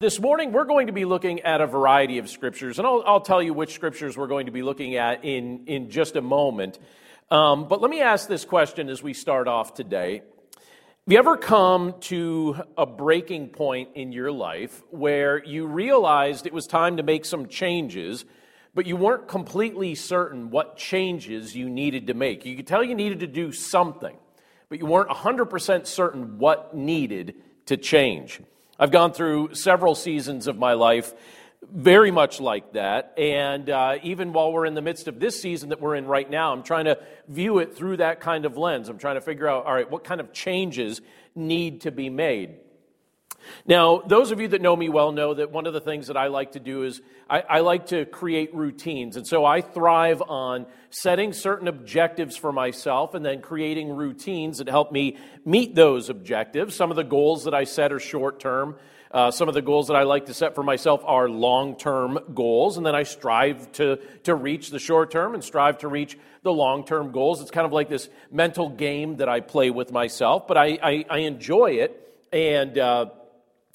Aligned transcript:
This 0.00 0.18
morning, 0.18 0.50
we're 0.50 0.64
going 0.64 0.88
to 0.88 0.92
be 0.92 1.04
looking 1.04 1.42
at 1.42 1.60
a 1.60 1.68
variety 1.68 2.18
of 2.18 2.28
scriptures, 2.28 2.80
and 2.80 2.86
I'll, 2.86 3.04
I'll 3.06 3.20
tell 3.20 3.40
you 3.40 3.54
which 3.54 3.74
scriptures 3.74 4.16
we're 4.16 4.26
going 4.26 4.46
to 4.46 4.52
be 4.52 4.62
looking 4.62 4.96
at 4.96 5.24
in, 5.24 5.66
in 5.66 5.88
just 5.88 6.16
a 6.16 6.20
moment. 6.20 6.80
Um, 7.30 7.68
but 7.68 7.80
let 7.80 7.92
me 7.92 8.00
ask 8.00 8.26
this 8.26 8.44
question 8.44 8.88
as 8.88 9.04
we 9.04 9.14
start 9.14 9.46
off 9.46 9.72
today. 9.72 10.22
Have 10.56 11.12
you 11.12 11.16
ever 11.16 11.36
come 11.36 11.94
to 12.00 12.56
a 12.76 12.86
breaking 12.86 13.50
point 13.50 13.90
in 13.94 14.10
your 14.10 14.32
life 14.32 14.82
where 14.90 15.44
you 15.44 15.64
realized 15.64 16.44
it 16.44 16.52
was 16.52 16.66
time 16.66 16.96
to 16.96 17.04
make 17.04 17.24
some 17.24 17.46
changes, 17.46 18.24
but 18.74 18.86
you 18.86 18.96
weren't 18.96 19.28
completely 19.28 19.94
certain 19.94 20.50
what 20.50 20.76
changes 20.76 21.54
you 21.54 21.70
needed 21.70 22.08
to 22.08 22.14
make? 22.14 22.44
You 22.44 22.56
could 22.56 22.66
tell 22.66 22.82
you 22.82 22.96
needed 22.96 23.20
to 23.20 23.28
do 23.28 23.52
something, 23.52 24.16
but 24.68 24.80
you 24.80 24.86
weren't 24.86 25.08
100% 25.08 25.86
certain 25.86 26.38
what 26.38 26.74
needed 26.74 27.36
to 27.66 27.76
change. 27.76 28.40
I've 28.78 28.90
gone 28.90 29.12
through 29.12 29.54
several 29.54 29.94
seasons 29.94 30.48
of 30.48 30.58
my 30.58 30.72
life 30.72 31.14
very 31.72 32.10
much 32.10 32.40
like 32.40 32.72
that. 32.72 33.14
And 33.16 33.70
uh, 33.70 33.98
even 34.02 34.32
while 34.32 34.52
we're 34.52 34.66
in 34.66 34.74
the 34.74 34.82
midst 34.82 35.06
of 35.06 35.20
this 35.20 35.40
season 35.40 35.68
that 35.68 35.80
we're 35.80 35.94
in 35.94 36.06
right 36.06 36.28
now, 36.28 36.52
I'm 36.52 36.64
trying 36.64 36.86
to 36.86 36.98
view 37.28 37.58
it 37.60 37.76
through 37.76 37.98
that 37.98 38.20
kind 38.20 38.44
of 38.44 38.56
lens. 38.56 38.88
I'm 38.88 38.98
trying 38.98 39.14
to 39.14 39.20
figure 39.20 39.48
out, 39.48 39.64
all 39.66 39.74
right, 39.74 39.88
what 39.88 40.02
kind 40.02 40.20
of 40.20 40.32
changes 40.32 41.00
need 41.36 41.82
to 41.82 41.92
be 41.92 42.10
made? 42.10 42.56
Now, 43.66 43.98
those 43.98 44.30
of 44.30 44.40
you 44.40 44.48
that 44.48 44.62
know 44.62 44.76
me 44.76 44.88
well 44.88 45.12
know 45.12 45.34
that 45.34 45.50
one 45.50 45.66
of 45.66 45.72
the 45.72 45.80
things 45.80 46.08
that 46.08 46.16
I 46.16 46.28
like 46.28 46.52
to 46.52 46.60
do 46.60 46.82
is 46.82 47.00
I, 47.28 47.40
I, 47.40 47.60
like 47.60 47.86
to 47.86 48.04
create 48.04 48.54
routines. 48.54 49.16
And 49.16 49.26
so 49.26 49.44
I 49.44 49.60
thrive 49.60 50.22
on 50.22 50.66
setting 50.90 51.32
certain 51.32 51.68
objectives 51.68 52.36
for 52.36 52.52
myself 52.52 53.14
and 53.14 53.24
then 53.24 53.40
creating 53.40 53.90
routines 53.90 54.58
that 54.58 54.68
help 54.68 54.92
me 54.92 55.18
meet 55.44 55.74
those 55.74 56.10
objectives. 56.10 56.74
Some 56.74 56.90
of 56.90 56.96
the 56.96 57.04
goals 57.04 57.44
that 57.44 57.54
I 57.54 57.64
set 57.64 57.92
are 57.92 58.00
short 58.00 58.40
term. 58.40 58.76
Uh, 59.14 59.30
some 59.30 59.46
of 59.46 59.54
the 59.54 59.62
goals 59.62 59.86
that 59.86 59.94
I 59.94 60.02
like 60.02 60.26
to 60.26 60.34
set 60.34 60.56
for 60.56 60.64
myself 60.64 61.02
are 61.04 61.28
long 61.28 61.76
term 61.76 62.18
goals, 62.34 62.76
and 62.76 62.84
then 62.84 62.96
I 62.96 63.04
strive 63.04 63.70
to, 63.74 64.00
to 64.24 64.34
reach 64.34 64.70
the 64.70 64.80
short 64.80 65.12
term 65.12 65.34
and 65.34 65.44
strive 65.44 65.78
to 65.78 65.88
reach 65.88 66.18
the 66.42 66.52
long 66.52 66.84
term 66.84 67.12
goals. 67.12 67.40
It's 67.40 67.52
kind 67.52 67.64
of 67.64 67.72
like 67.72 67.88
this 67.88 68.08
mental 68.32 68.68
game 68.68 69.18
that 69.18 69.28
I 69.28 69.38
play 69.38 69.70
with 69.70 69.92
myself, 69.92 70.48
but 70.48 70.58
I, 70.58 70.78
I, 70.82 71.04
I 71.08 71.18
enjoy 71.18 71.74
it. 71.74 72.00
And 72.32 72.76
uh, 72.76 73.06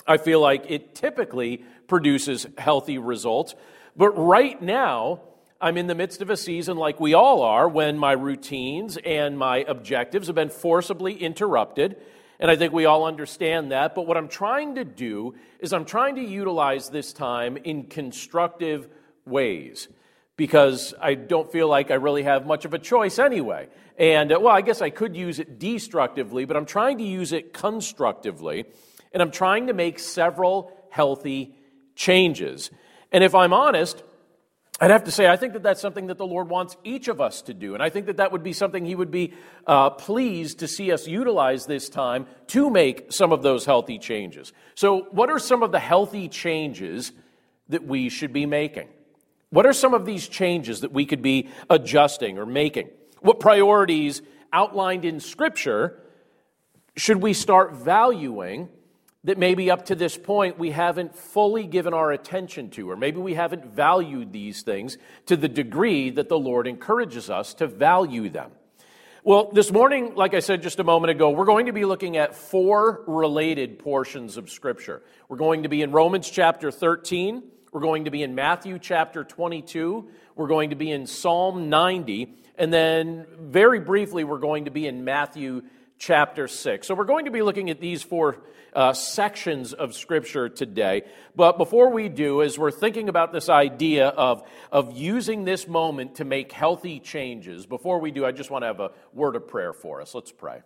I 0.09 0.17
feel 0.17 0.41
like 0.41 0.65
it 0.69 0.95
typically 0.95 1.63
produces 1.87 2.47
healthy 2.57 2.97
results. 2.97 3.53
But 3.95 4.09
right 4.17 4.59
now, 4.59 5.21
I'm 5.61 5.77
in 5.77 5.85
the 5.85 5.93
midst 5.93 6.23
of 6.23 6.31
a 6.31 6.37
season 6.37 6.77
like 6.77 6.99
we 6.99 7.13
all 7.13 7.43
are 7.43 7.69
when 7.69 7.95
my 7.95 8.13
routines 8.13 8.97
and 8.97 9.37
my 9.37 9.57
objectives 9.57 10.25
have 10.25 10.35
been 10.35 10.49
forcibly 10.49 11.13
interrupted. 11.13 11.97
And 12.39 12.49
I 12.49 12.55
think 12.55 12.73
we 12.73 12.85
all 12.85 13.05
understand 13.05 13.71
that. 13.71 13.93
But 13.93 14.07
what 14.07 14.17
I'm 14.17 14.29
trying 14.29 14.75
to 14.75 14.83
do 14.83 15.35
is 15.59 15.73
I'm 15.73 15.85
trying 15.85 16.15
to 16.15 16.23
utilize 16.23 16.89
this 16.89 17.13
time 17.13 17.57
in 17.57 17.83
constructive 17.83 18.89
ways 19.25 19.89
because 20.37 20.95
I 20.99 21.13
don't 21.13 21.51
feel 21.51 21.67
like 21.67 21.91
I 21.91 21.95
really 21.95 22.23
have 22.23 22.47
much 22.47 22.65
of 22.65 22.73
a 22.73 22.79
choice 22.79 23.19
anyway. 23.19 23.67
And, 23.95 24.31
uh, 24.31 24.39
well, 24.41 24.55
I 24.55 24.61
guess 24.61 24.81
I 24.81 24.89
could 24.89 25.15
use 25.15 25.37
it 25.37 25.59
destructively, 25.59 26.45
but 26.45 26.57
I'm 26.57 26.65
trying 26.65 26.97
to 26.97 27.03
use 27.03 27.31
it 27.31 27.53
constructively 27.53 28.65
and 29.11 29.21
I'm 29.21 29.31
trying 29.31 29.67
to 29.67 29.73
make 29.73 29.99
several 29.99 30.71
healthy 30.89 31.55
changes. 31.95 32.71
And 33.11 33.23
if 33.23 33.35
I'm 33.35 33.53
honest, 33.53 34.03
I'd 34.81 34.91
have 34.91 35.03
to 35.05 35.11
say, 35.11 35.27
I 35.27 35.35
think 35.35 35.53
that 35.53 35.63
that's 35.63 35.81
something 35.81 36.07
that 36.07 36.17
the 36.17 36.25
Lord 36.25 36.47
wants 36.47 36.77
each 36.85 37.09
of 37.09 37.19
us 37.19 37.41
to 37.43 37.53
do. 37.53 37.73
And 37.73 37.83
I 37.83 37.89
think 37.89 38.05
that 38.05 38.17
that 38.17 38.31
would 38.31 38.43
be 38.43 38.53
something 38.53 38.85
He 38.85 38.95
would 38.95 39.11
be 39.11 39.33
uh, 39.67 39.89
pleased 39.89 40.59
to 40.59 40.67
see 40.67 40.91
us 40.93 41.05
utilize 41.05 41.65
this 41.65 41.89
time 41.89 42.27
to 42.47 42.69
make 42.69 43.11
some 43.11 43.33
of 43.33 43.41
those 43.41 43.65
healthy 43.65 43.99
changes. 43.99 44.53
So, 44.75 45.07
what 45.11 45.29
are 45.29 45.39
some 45.39 45.63
of 45.63 45.73
the 45.73 45.79
healthy 45.79 46.29
changes 46.29 47.11
that 47.67 47.85
we 47.85 48.07
should 48.07 48.31
be 48.31 48.45
making? 48.45 48.87
What 49.49 49.65
are 49.65 49.73
some 49.73 49.93
of 49.93 50.05
these 50.05 50.27
changes 50.27 50.81
that 50.81 50.93
we 50.93 51.05
could 51.05 51.21
be 51.21 51.49
adjusting 51.69 52.37
or 52.37 52.45
making? 52.45 52.89
What 53.19 53.41
priorities 53.41 54.21
outlined 54.53 55.03
in 55.03 55.19
Scripture 55.19 55.99
should 56.95 57.17
we 57.17 57.33
start 57.33 57.73
valuing 57.73 58.69
that 59.25 59.37
maybe 59.37 59.69
up 59.69 59.85
to 59.85 59.95
this 59.95 60.17
point 60.17 60.57
we 60.57 60.71
haven't 60.71 61.15
fully 61.15 61.65
given 61.65 61.93
our 61.93 62.11
attention 62.11 62.69
to, 62.71 62.89
or 62.89 62.95
maybe 62.95 63.19
we 63.19 63.33
haven't 63.33 63.65
valued 63.65 64.31
these 64.31 64.61
things 64.61 64.97
to 65.25 65.35
the 65.35 65.49
degree 65.49 66.09
that 66.09 66.29
the 66.29 66.39
Lord 66.39 66.67
encourages 66.67 67.29
us 67.29 67.53
to 67.55 67.67
value 67.67 68.29
them. 68.29 68.51
Well, 69.25 69.51
this 69.51 69.71
morning, 69.71 70.15
like 70.15 70.33
I 70.33 70.39
said 70.39 70.61
just 70.61 70.79
a 70.79 70.83
moment 70.85 71.11
ago, 71.11 71.31
we're 71.31 71.45
going 71.45 71.65
to 71.65 71.73
be 71.73 71.83
looking 71.83 72.15
at 72.15 72.33
four 72.33 73.03
related 73.05 73.79
portions 73.79 74.37
of 74.37 74.49
Scripture. 74.49 75.01
We're 75.27 75.37
going 75.37 75.63
to 75.63 75.69
be 75.69 75.81
in 75.81 75.91
Romans 75.91 76.29
chapter 76.29 76.71
13, 76.71 77.43
we're 77.73 77.81
going 77.81 78.05
to 78.05 78.11
be 78.11 78.23
in 78.23 78.33
Matthew 78.33 78.79
chapter 78.79 79.25
22, 79.25 80.09
we're 80.35 80.47
going 80.47 80.69
to 80.69 80.77
be 80.77 80.89
in 80.89 81.05
Psalm 81.05 81.69
90, 81.69 82.33
and 82.55 82.71
then 82.71 83.25
very 83.37 83.81
briefly, 83.81 84.23
we're 84.23 84.39
going 84.39 84.65
to 84.65 84.71
be 84.71 84.87
in 84.87 85.03
Matthew 85.03 85.63
chapter 85.99 86.47
6. 86.47 86.87
So 86.87 86.95
we're 86.95 87.03
going 87.03 87.25
to 87.25 87.31
be 87.31 87.41
looking 87.41 87.69
at 87.69 87.79
these 87.79 88.01
four 88.01 88.37
uh, 88.73 88.93
sections 88.93 89.73
of 89.73 89.93
Scripture 89.93 90.49
today. 90.49 91.03
But 91.35 91.57
before 91.57 91.89
we 91.89 92.09
do, 92.09 92.41
as 92.41 92.57
we're 92.57 92.71
thinking 92.71 93.09
about 93.09 93.33
this 93.33 93.49
idea 93.49 94.07
of, 94.07 94.43
of 94.71 94.97
using 94.97 95.43
this 95.43 95.67
moment 95.67 96.15
to 96.15 96.25
make 96.25 96.51
healthy 96.51 96.99
changes, 96.99 97.65
before 97.65 97.99
we 97.99 98.11
do, 98.11 98.25
I 98.25 98.31
just 98.31 98.49
want 98.49 98.63
to 98.63 98.67
have 98.67 98.79
a 98.79 98.91
word 99.13 99.35
of 99.35 99.47
prayer 99.47 99.73
for 99.73 100.01
us. 100.01 100.15
Let's 100.15 100.31
pray. 100.31 100.61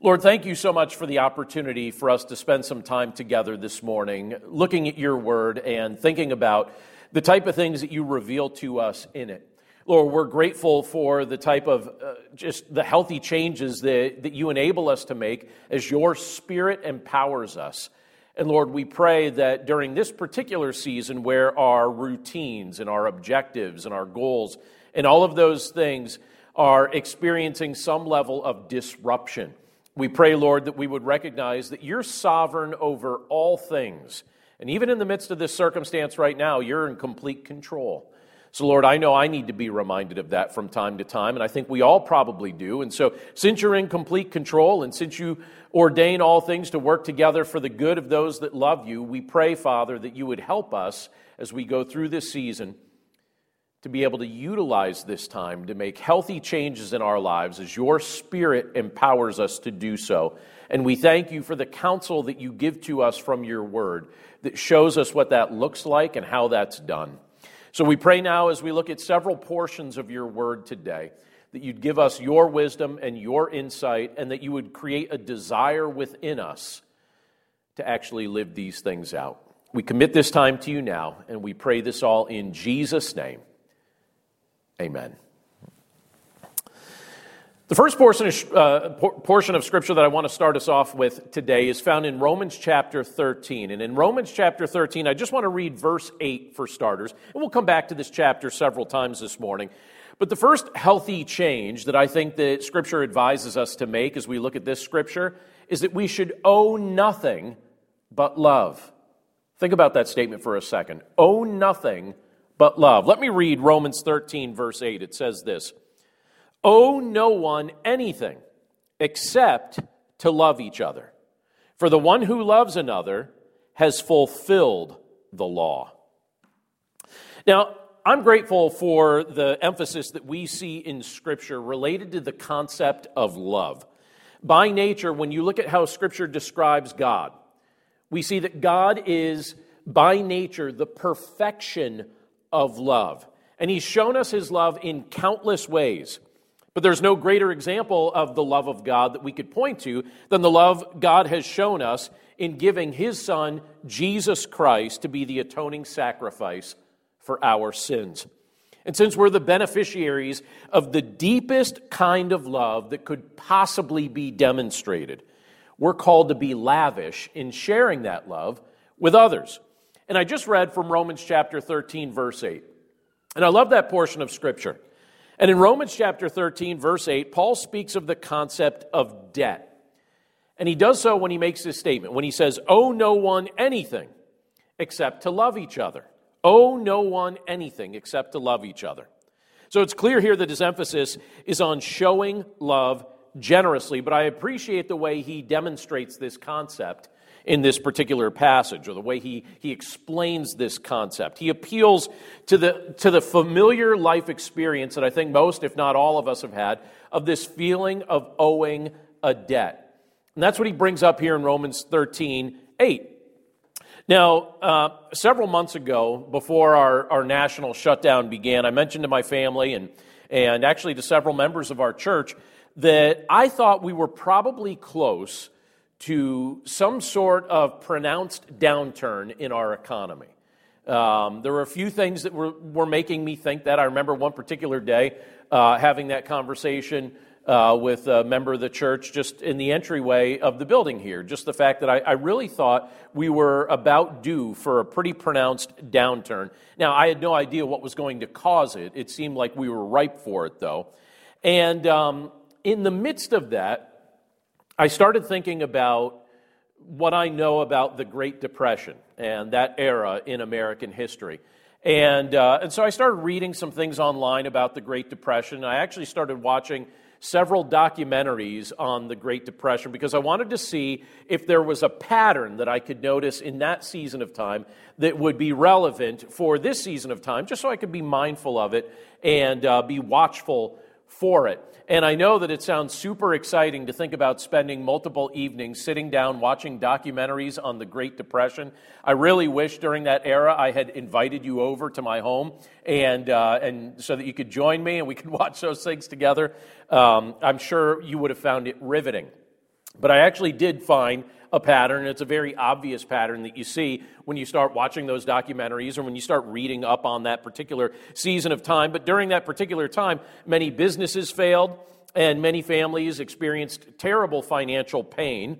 Lord, 0.00 0.22
thank 0.22 0.44
you 0.44 0.54
so 0.54 0.72
much 0.72 0.94
for 0.94 1.06
the 1.06 1.20
opportunity 1.20 1.90
for 1.90 2.10
us 2.10 2.26
to 2.26 2.36
spend 2.36 2.64
some 2.64 2.82
time 2.82 3.12
together 3.12 3.56
this 3.56 3.82
morning, 3.82 4.36
looking 4.46 4.86
at 4.86 4.96
your 4.96 5.16
word 5.16 5.58
and 5.58 5.98
thinking 5.98 6.30
about 6.30 6.72
the 7.10 7.20
type 7.20 7.46
of 7.46 7.56
things 7.56 7.80
that 7.80 7.90
you 7.90 8.04
reveal 8.04 8.50
to 8.50 8.78
us 8.78 9.08
in 9.14 9.30
it. 9.30 9.47
Lord, 9.88 10.12
we're 10.12 10.24
grateful 10.24 10.82
for 10.82 11.24
the 11.24 11.38
type 11.38 11.66
of 11.66 11.88
uh, 11.88 12.14
just 12.34 12.72
the 12.72 12.82
healthy 12.82 13.20
changes 13.20 13.80
that, 13.80 14.22
that 14.22 14.34
you 14.34 14.50
enable 14.50 14.90
us 14.90 15.06
to 15.06 15.14
make 15.14 15.48
as 15.70 15.90
your 15.90 16.14
spirit 16.14 16.82
empowers 16.84 17.56
us. 17.56 17.88
And 18.36 18.48
Lord, 18.48 18.68
we 18.68 18.84
pray 18.84 19.30
that 19.30 19.64
during 19.64 19.94
this 19.94 20.12
particular 20.12 20.74
season 20.74 21.22
where 21.22 21.58
our 21.58 21.90
routines 21.90 22.80
and 22.80 22.90
our 22.90 23.06
objectives 23.06 23.86
and 23.86 23.94
our 23.94 24.04
goals 24.04 24.58
and 24.92 25.06
all 25.06 25.24
of 25.24 25.36
those 25.36 25.70
things 25.70 26.18
are 26.54 26.92
experiencing 26.92 27.74
some 27.74 28.04
level 28.04 28.44
of 28.44 28.68
disruption, 28.68 29.54
we 29.96 30.08
pray, 30.08 30.34
Lord, 30.34 30.66
that 30.66 30.76
we 30.76 30.86
would 30.86 31.06
recognize 31.06 31.70
that 31.70 31.82
you're 31.82 32.02
sovereign 32.02 32.74
over 32.78 33.20
all 33.30 33.56
things. 33.56 34.22
And 34.60 34.68
even 34.68 34.90
in 34.90 34.98
the 34.98 35.06
midst 35.06 35.30
of 35.30 35.38
this 35.38 35.54
circumstance 35.54 36.18
right 36.18 36.36
now, 36.36 36.60
you're 36.60 36.86
in 36.88 36.96
complete 36.96 37.46
control. 37.46 38.12
So, 38.52 38.66
Lord, 38.66 38.84
I 38.84 38.96
know 38.96 39.14
I 39.14 39.28
need 39.28 39.48
to 39.48 39.52
be 39.52 39.70
reminded 39.70 40.18
of 40.18 40.30
that 40.30 40.54
from 40.54 40.68
time 40.68 40.98
to 40.98 41.04
time, 41.04 41.36
and 41.36 41.42
I 41.42 41.48
think 41.48 41.68
we 41.68 41.82
all 41.82 42.00
probably 42.00 42.52
do. 42.52 42.82
And 42.82 42.92
so, 42.92 43.14
since 43.34 43.60
you're 43.60 43.74
in 43.74 43.88
complete 43.88 44.30
control 44.30 44.82
and 44.82 44.94
since 44.94 45.18
you 45.18 45.38
ordain 45.72 46.20
all 46.20 46.40
things 46.40 46.70
to 46.70 46.78
work 46.78 47.04
together 47.04 47.44
for 47.44 47.60
the 47.60 47.68
good 47.68 47.98
of 47.98 48.08
those 48.08 48.40
that 48.40 48.54
love 48.54 48.88
you, 48.88 49.02
we 49.02 49.20
pray, 49.20 49.54
Father, 49.54 49.98
that 49.98 50.16
you 50.16 50.26
would 50.26 50.40
help 50.40 50.72
us 50.72 51.08
as 51.38 51.52
we 51.52 51.64
go 51.64 51.84
through 51.84 52.08
this 52.08 52.32
season 52.32 52.74
to 53.82 53.88
be 53.88 54.02
able 54.02 54.18
to 54.18 54.26
utilize 54.26 55.04
this 55.04 55.28
time 55.28 55.66
to 55.66 55.74
make 55.74 55.98
healthy 55.98 56.40
changes 56.40 56.92
in 56.92 57.00
our 57.00 57.20
lives 57.20 57.60
as 57.60 57.76
your 57.76 58.00
Spirit 58.00 58.72
empowers 58.74 59.38
us 59.38 59.60
to 59.60 59.70
do 59.70 59.96
so. 59.96 60.36
And 60.68 60.84
we 60.84 60.96
thank 60.96 61.30
you 61.30 61.42
for 61.42 61.54
the 61.54 61.66
counsel 61.66 62.24
that 62.24 62.40
you 62.40 62.52
give 62.52 62.80
to 62.82 63.02
us 63.02 63.16
from 63.16 63.44
your 63.44 63.62
word 63.62 64.08
that 64.42 64.58
shows 64.58 64.98
us 64.98 65.14
what 65.14 65.30
that 65.30 65.52
looks 65.52 65.86
like 65.86 66.16
and 66.16 66.26
how 66.26 66.48
that's 66.48 66.80
done. 66.80 67.18
So 67.78 67.84
we 67.84 67.94
pray 67.94 68.20
now 68.22 68.48
as 68.48 68.60
we 68.60 68.72
look 68.72 68.90
at 68.90 69.00
several 69.00 69.36
portions 69.36 69.98
of 69.98 70.10
your 70.10 70.26
word 70.26 70.66
today 70.66 71.12
that 71.52 71.62
you'd 71.62 71.80
give 71.80 71.96
us 71.96 72.20
your 72.20 72.48
wisdom 72.48 72.98
and 73.00 73.16
your 73.16 73.48
insight, 73.48 74.14
and 74.16 74.32
that 74.32 74.42
you 74.42 74.50
would 74.50 74.72
create 74.72 75.10
a 75.12 75.16
desire 75.16 75.88
within 75.88 76.40
us 76.40 76.82
to 77.76 77.88
actually 77.88 78.26
live 78.26 78.56
these 78.56 78.80
things 78.80 79.14
out. 79.14 79.40
We 79.72 79.84
commit 79.84 80.12
this 80.12 80.32
time 80.32 80.58
to 80.58 80.72
you 80.72 80.82
now, 80.82 81.18
and 81.28 81.40
we 81.40 81.54
pray 81.54 81.80
this 81.80 82.02
all 82.02 82.26
in 82.26 82.52
Jesus' 82.52 83.14
name. 83.14 83.42
Amen. 84.82 85.14
The 87.68 87.74
first 87.74 87.98
portion 87.98 88.26
of, 88.26 88.52
uh, 88.54 88.88
portion 88.94 89.54
of 89.54 89.62
Scripture 89.62 89.92
that 89.92 90.04
I 90.04 90.08
want 90.08 90.24
to 90.24 90.32
start 90.32 90.56
us 90.56 90.68
off 90.68 90.94
with 90.94 91.30
today 91.32 91.68
is 91.68 91.82
found 91.82 92.06
in 92.06 92.18
Romans 92.18 92.56
chapter 92.56 93.04
13. 93.04 93.70
And 93.70 93.82
in 93.82 93.94
Romans 93.94 94.32
chapter 94.32 94.66
13, 94.66 95.06
I 95.06 95.12
just 95.12 95.32
want 95.32 95.44
to 95.44 95.50
read 95.50 95.78
verse 95.78 96.10
8 96.18 96.56
for 96.56 96.66
starters. 96.66 97.12
And 97.12 97.34
we'll 97.34 97.50
come 97.50 97.66
back 97.66 97.88
to 97.88 97.94
this 97.94 98.08
chapter 98.08 98.48
several 98.48 98.86
times 98.86 99.20
this 99.20 99.38
morning. 99.38 99.68
But 100.18 100.30
the 100.30 100.36
first 100.36 100.74
healthy 100.74 101.26
change 101.26 101.84
that 101.84 101.94
I 101.94 102.06
think 102.06 102.36
that 102.36 102.62
Scripture 102.62 103.02
advises 103.02 103.58
us 103.58 103.76
to 103.76 103.86
make 103.86 104.16
as 104.16 104.26
we 104.26 104.38
look 104.38 104.56
at 104.56 104.64
this 104.64 104.80
Scripture 104.80 105.36
is 105.68 105.82
that 105.82 105.92
we 105.92 106.06
should 106.06 106.40
owe 106.46 106.76
nothing 106.76 107.54
but 108.10 108.40
love. 108.40 108.80
Think 109.58 109.74
about 109.74 109.92
that 109.92 110.08
statement 110.08 110.42
for 110.42 110.56
a 110.56 110.62
second. 110.62 111.02
Owe 111.18 111.44
nothing 111.44 112.14
but 112.56 112.80
love. 112.80 113.04
Let 113.04 113.20
me 113.20 113.28
read 113.28 113.60
Romans 113.60 114.00
13, 114.00 114.54
verse 114.54 114.80
8. 114.80 115.02
It 115.02 115.14
says 115.14 115.42
this. 115.42 115.74
Owe 116.64 117.00
no 117.00 117.30
one 117.30 117.70
anything 117.84 118.38
except 119.00 119.80
to 120.18 120.30
love 120.30 120.60
each 120.60 120.80
other. 120.80 121.12
For 121.76 121.88
the 121.88 121.98
one 121.98 122.22
who 122.22 122.42
loves 122.42 122.76
another 122.76 123.30
has 123.74 124.00
fulfilled 124.00 124.96
the 125.32 125.46
law. 125.46 125.92
Now, 127.46 127.76
I'm 128.04 128.22
grateful 128.22 128.70
for 128.70 129.22
the 129.22 129.58
emphasis 129.60 130.12
that 130.12 130.24
we 130.24 130.46
see 130.46 130.78
in 130.78 131.02
Scripture 131.02 131.60
related 131.60 132.12
to 132.12 132.20
the 132.20 132.32
concept 132.32 133.06
of 133.16 133.36
love. 133.36 133.86
By 134.42 134.70
nature, 134.70 135.12
when 135.12 135.30
you 135.30 135.44
look 135.44 135.58
at 135.58 135.68
how 135.68 135.84
Scripture 135.84 136.26
describes 136.26 136.92
God, 136.92 137.32
we 138.10 138.22
see 138.22 138.38
that 138.40 138.60
God 138.60 139.02
is, 139.06 139.54
by 139.86 140.22
nature, 140.22 140.72
the 140.72 140.86
perfection 140.86 142.06
of 142.52 142.78
love. 142.78 143.26
And 143.58 143.70
He's 143.70 143.82
shown 143.82 144.16
us 144.16 144.30
His 144.30 144.50
love 144.50 144.78
in 144.82 145.04
countless 145.04 145.68
ways. 145.68 146.18
But 146.78 146.84
there's 146.84 147.02
no 147.02 147.16
greater 147.16 147.50
example 147.50 148.12
of 148.14 148.36
the 148.36 148.44
love 148.44 148.68
of 148.68 148.84
God 148.84 149.14
that 149.14 149.24
we 149.24 149.32
could 149.32 149.50
point 149.50 149.80
to 149.80 150.04
than 150.28 150.42
the 150.42 150.48
love 150.50 151.00
God 151.00 151.26
has 151.26 151.44
shown 151.44 151.82
us 151.82 152.08
in 152.38 152.56
giving 152.56 152.92
His 152.92 153.20
Son, 153.20 153.62
Jesus 153.84 154.46
Christ, 154.46 155.02
to 155.02 155.08
be 155.08 155.24
the 155.24 155.40
atoning 155.40 155.84
sacrifice 155.84 156.76
for 157.18 157.44
our 157.44 157.72
sins. 157.72 158.28
And 158.84 158.96
since 158.96 159.16
we're 159.16 159.28
the 159.28 159.40
beneficiaries 159.40 160.40
of 160.70 160.92
the 160.92 161.02
deepest 161.02 161.90
kind 161.90 162.30
of 162.30 162.46
love 162.46 162.90
that 162.90 163.04
could 163.04 163.36
possibly 163.36 164.06
be 164.06 164.30
demonstrated, 164.30 165.24
we're 165.78 165.94
called 165.94 166.28
to 166.28 166.36
be 166.36 166.54
lavish 166.54 167.28
in 167.34 167.50
sharing 167.50 168.02
that 168.02 168.28
love 168.28 168.62
with 168.96 169.16
others. 169.16 169.58
And 170.08 170.16
I 170.16 170.22
just 170.22 170.46
read 170.46 170.72
from 170.72 170.92
Romans 170.92 171.24
chapter 171.24 171.60
13, 171.60 172.12
verse 172.12 172.44
8. 172.44 172.62
And 173.34 173.44
I 173.44 173.48
love 173.48 173.70
that 173.70 173.88
portion 173.88 174.22
of 174.22 174.30
Scripture. 174.30 174.78
And 175.38 175.50
in 175.50 175.58
Romans 175.58 175.94
chapter 175.94 176.28
13, 176.28 176.78
verse 176.80 177.06
8, 177.06 177.30
Paul 177.30 177.54
speaks 177.54 177.94
of 177.94 178.06
the 178.06 178.16
concept 178.16 178.84
of 178.92 179.32
debt. 179.32 179.64
And 180.56 180.68
he 180.68 180.74
does 180.74 181.00
so 181.00 181.16
when 181.16 181.30
he 181.30 181.38
makes 181.38 181.62
this 181.62 181.78
statement, 181.78 182.12
when 182.12 182.24
he 182.24 182.32
says, 182.32 182.58
Owe 182.66 182.90
no 182.90 183.14
one 183.14 183.48
anything 183.56 184.08
except 184.78 185.22
to 185.22 185.30
love 185.30 185.56
each 185.56 185.78
other. 185.78 186.04
Owe 186.42 186.76
no 186.76 187.02
one 187.02 187.38
anything 187.46 187.94
except 187.94 188.32
to 188.32 188.38
love 188.40 188.64
each 188.64 188.82
other. 188.82 189.08
So 189.68 189.82
it's 189.82 189.94
clear 189.94 190.20
here 190.20 190.34
that 190.34 190.50
his 190.50 190.62
emphasis 190.62 191.18
is 191.44 191.60
on 191.60 191.80
showing 191.80 192.44
love 192.58 193.06
generously, 193.38 194.00
but 194.00 194.12
I 194.12 194.22
appreciate 194.22 194.88
the 194.88 194.96
way 194.96 195.20
he 195.20 195.42
demonstrates 195.42 196.16
this 196.16 196.36
concept 196.36 197.08
in 197.48 197.62
this 197.62 197.78
particular 197.78 198.30
passage 198.30 198.88
or 198.88 198.92
the 198.92 199.00
way 199.00 199.18
he, 199.18 199.42
he 199.60 199.72
explains 199.72 200.54
this 200.54 200.76
concept. 200.76 201.38
He 201.38 201.48
appeals 201.48 202.10
to 202.46 202.58
the, 202.58 202.94
to 202.98 203.10
the 203.10 203.22
familiar 203.22 203.96
life 203.96 204.28
experience 204.28 204.96
that 204.96 205.02
I 205.02 205.08
think 205.08 205.30
most, 205.30 205.64
if 205.64 205.74
not 205.74 205.96
all 205.96 206.18
of 206.18 206.28
us, 206.28 206.42
have 206.42 206.52
had 206.52 206.78
of 207.10 207.24
this 207.24 207.46
feeling 207.46 208.02
of 208.02 208.30
owing 208.38 208.90
a 209.22 209.32
debt. 209.32 209.98
And 210.34 210.42
that's 210.42 210.58
what 210.58 210.66
he 210.66 210.74
brings 210.74 211.02
up 211.02 211.20
here 211.20 211.34
in 211.34 211.42
Romans 211.42 211.86
13 211.90 212.58
8. 212.78 213.10
Now, 214.06 214.54
uh, 214.60 214.88
several 215.14 215.48
months 215.48 215.74
ago, 215.74 216.18
before 216.18 216.76
our, 216.76 217.10
our 217.10 217.24
national 217.24 217.72
shutdown 217.72 218.28
began, 218.28 218.66
I 218.66 218.70
mentioned 218.70 219.04
to 219.04 219.08
my 219.08 219.22
family 219.22 219.72
and, 219.72 219.88
and 220.28 220.66
actually 220.66 220.94
to 220.94 221.02
several 221.02 221.34
members 221.34 221.70
of 221.70 221.80
our 221.80 221.94
church 221.94 222.34
that 222.76 223.24
I 223.30 223.48
thought 223.48 223.82
we 223.82 223.94
were 223.94 224.06
probably 224.06 224.76
close 224.76 225.48
to 226.00 226.60
some 226.64 227.00
sort 227.00 227.48
of 227.48 227.80
pronounced 227.80 228.58
downturn 228.58 229.36
in 229.38 229.52
our 229.52 229.72
economy. 229.72 230.28
Um, 230.86 231.42
there 231.42 231.52
were 231.52 231.60
a 231.60 231.66
few 231.66 231.90
things 231.90 232.22
that 232.22 232.32
were, 232.32 232.50
were 232.50 232.86
making 232.86 233.24
me 233.24 233.36
think 233.36 233.64
that. 233.64 233.78
I 233.78 233.84
remember 233.84 234.14
one 234.14 234.32
particular 234.32 234.80
day 234.80 235.18
uh, 235.50 235.76
having 235.78 236.08
that 236.08 236.24
conversation 236.24 237.12
uh, 237.48 237.76
with 237.80 238.06
a 238.08 238.24
member 238.24 238.52
of 238.52 238.60
the 238.60 238.68
church 238.68 239.12
just 239.12 239.40
in 239.40 239.56
the 239.56 239.72
entryway 239.72 240.38
of 240.38 240.58
the 240.58 240.66
building 240.66 241.00
here. 241.00 241.22
Just 241.22 241.46
the 241.46 241.54
fact 241.54 241.80
that 241.80 241.88
I, 241.88 241.98
I, 241.98 242.12
really 242.12 242.46
thought 242.46 242.92
we 243.14 243.30
were 243.30 243.64
about 243.70 244.22
due 244.22 244.52
for 244.52 244.80
a 244.80 244.84
pretty 244.84 245.14
pronounced 245.14 245.74
downturn. 245.90 246.50
Now, 246.78 246.92
I 246.92 247.08
had 247.08 247.22
no 247.22 247.32
idea 247.32 247.64
what 247.64 247.80
was 247.80 247.94
going 247.94 248.20
to 248.20 248.26
cause 248.26 248.76
it. 248.76 248.92
It 248.94 249.08
seemed 249.08 249.34
like 249.34 249.56
we 249.56 249.70
were 249.70 249.82
ripe 249.82 250.20
for 250.20 250.44
it, 250.44 250.60
though. 250.60 250.88
And 251.42 251.86
um, 251.86 252.32
in 252.64 252.82
the 252.82 252.90
midst 252.90 253.32
of 253.32 253.50
that, 253.50 253.87
I 254.80 254.86
started 254.86 255.26
thinking 255.26 255.62
about 255.62 256.20
what 256.86 257.12
I 257.12 257.30
know 257.30 257.62
about 257.62 257.96
the 257.96 258.04
Great 258.04 258.40
Depression 258.40 258.94
and 259.16 259.50
that 259.50 259.74
era 259.76 260.22
in 260.24 260.40
American 260.40 260.92
history. 260.92 261.40
And, 261.82 262.32
uh, 262.32 262.60
and 262.62 262.72
so 262.72 262.84
I 262.84 262.90
started 262.90 263.16
reading 263.16 263.54
some 263.54 263.72
things 263.72 263.98
online 263.98 264.46
about 264.46 264.76
the 264.76 264.80
Great 264.80 265.10
Depression. 265.10 265.64
I 265.64 265.78
actually 265.78 266.04
started 266.04 266.40
watching 266.40 266.86
several 267.18 267.64
documentaries 267.64 268.70
on 268.78 269.08
the 269.08 269.16
Great 269.16 269.44
Depression 269.44 269.90
because 269.90 270.14
I 270.14 270.18
wanted 270.18 270.50
to 270.50 270.58
see 270.58 271.02
if 271.26 271.44
there 271.44 271.60
was 271.60 271.82
a 271.82 271.88
pattern 271.88 272.58
that 272.58 272.68
I 272.68 272.78
could 272.78 273.02
notice 273.02 273.40
in 273.40 273.58
that 273.58 273.82
season 273.84 274.22
of 274.22 274.32
time 274.32 274.64
that 274.98 275.18
would 275.18 275.38
be 275.38 275.52
relevant 275.52 276.32
for 276.32 276.56
this 276.56 276.80
season 276.84 277.10
of 277.10 277.20
time, 277.20 277.46
just 277.46 277.62
so 277.62 277.68
I 277.68 277.74
could 277.74 277.90
be 277.90 278.02
mindful 278.02 278.56
of 278.56 278.74
it 278.74 278.88
and 279.24 279.66
uh, 279.66 279.82
be 279.82 279.98
watchful 279.98 280.78
for 281.08 281.48
it. 281.48 281.60
And 281.90 282.04
I 282.04 282.16
know 282.16 282.38
that 282.38 282.50
it 282.50 282.62
sounds 282.62 282.92
super 282.92 283.32
exciting 283.32 283.86
to 283.86 283.94
think 283.94 284.12
about 284.12 284.42
spending 284.42 284.84
multiple 284.84 285.30
evenings 285.32 285.82
sitting 285.82 286.10
down 286.10 286.38
watching 286.38 286.78
documentaries 286.78 287.58
on 287.62 287.78
the 287.78 287.86
Great 287.86 288.18
Depression. 288.18 288.72
I 289.02 289.12
really 289.12 289.48
wish 289.48 289.78
during 289.78 290.04
that 290.04 290.22
era 290.26 290.54
I 290.56 290.70
had 290.70 290.90
invited 290.90 291.46
you 291.46 291.62
over 291.62 291.88
to 291.90 292.02
my 292.02 292.20
home 292.20 292.52
and, 292.84 293.30
uh, 293.30 293.58
and 293.62 294.04
so 294.04 294.16
that 294.16 294.26
you 294.26 294.34
could 294.34 294.50
join 294.50 294.84
me 294.84 294.98
and 294.98 295.08
we 295.08 295.14
could 295.16 295.30
watch 295.30 295.62
those 295.62 295.82
things 295.82 296.08
together. 296.08 296.54
Um, 296.90 297.36
I'm 297.42 297.58
sure 297.58 298.02
you 298.02 298.18
would 298.18 298.30
have 298.30 298.38
found 298.38 298.68
it 298.68 298.76
riveting. 298.80 299.28
But 299.98 300.10
I 300.10 300.18
actually 300.18 300.52
did 300.52 300.82
find 300.82 301.24
a 301.52 301.60
pattern. 301.60 302.06
It's 302.06 302.20
a 302.20 302.26
very 302.26 302.54
obvious 302.54 303.04
pattern 303.04 303.42
that 303.44 303.56
you 303.56 303.64
see 303.64 304.02
when 304.24 304.36
you 304.36 304.44
start 304.44 304.74
watching 304.74 305.06
those 305.06 305.24
documentaries 305.24 305.98
or 305.98 306.02
when 306.02 306.14
you 306.14 306.20
start 306.20 306.44
reading 306.46 306.84
up 306.84 307.04
on 307.06 307.24
that 307.24 307.42
particular 307.42 307.92
season 308.14 308.52
of 308.52 308.62
time. 308.62 308.92
But 308.92 309.06
during 309.06 309.30
that 309.30 309.46
particular 309.46 309.88
time, 309.88 310.20
many 310.46 310.70
businesses 310.70 311.30
failed 311.30 311.78
and 312.14 312.42
many 312.42 312.62
families 312.62 313.20
experienced 313.20 313.86
terrible 313.98 314.42
financial 314.42 315.04
pain. 315.04 315.58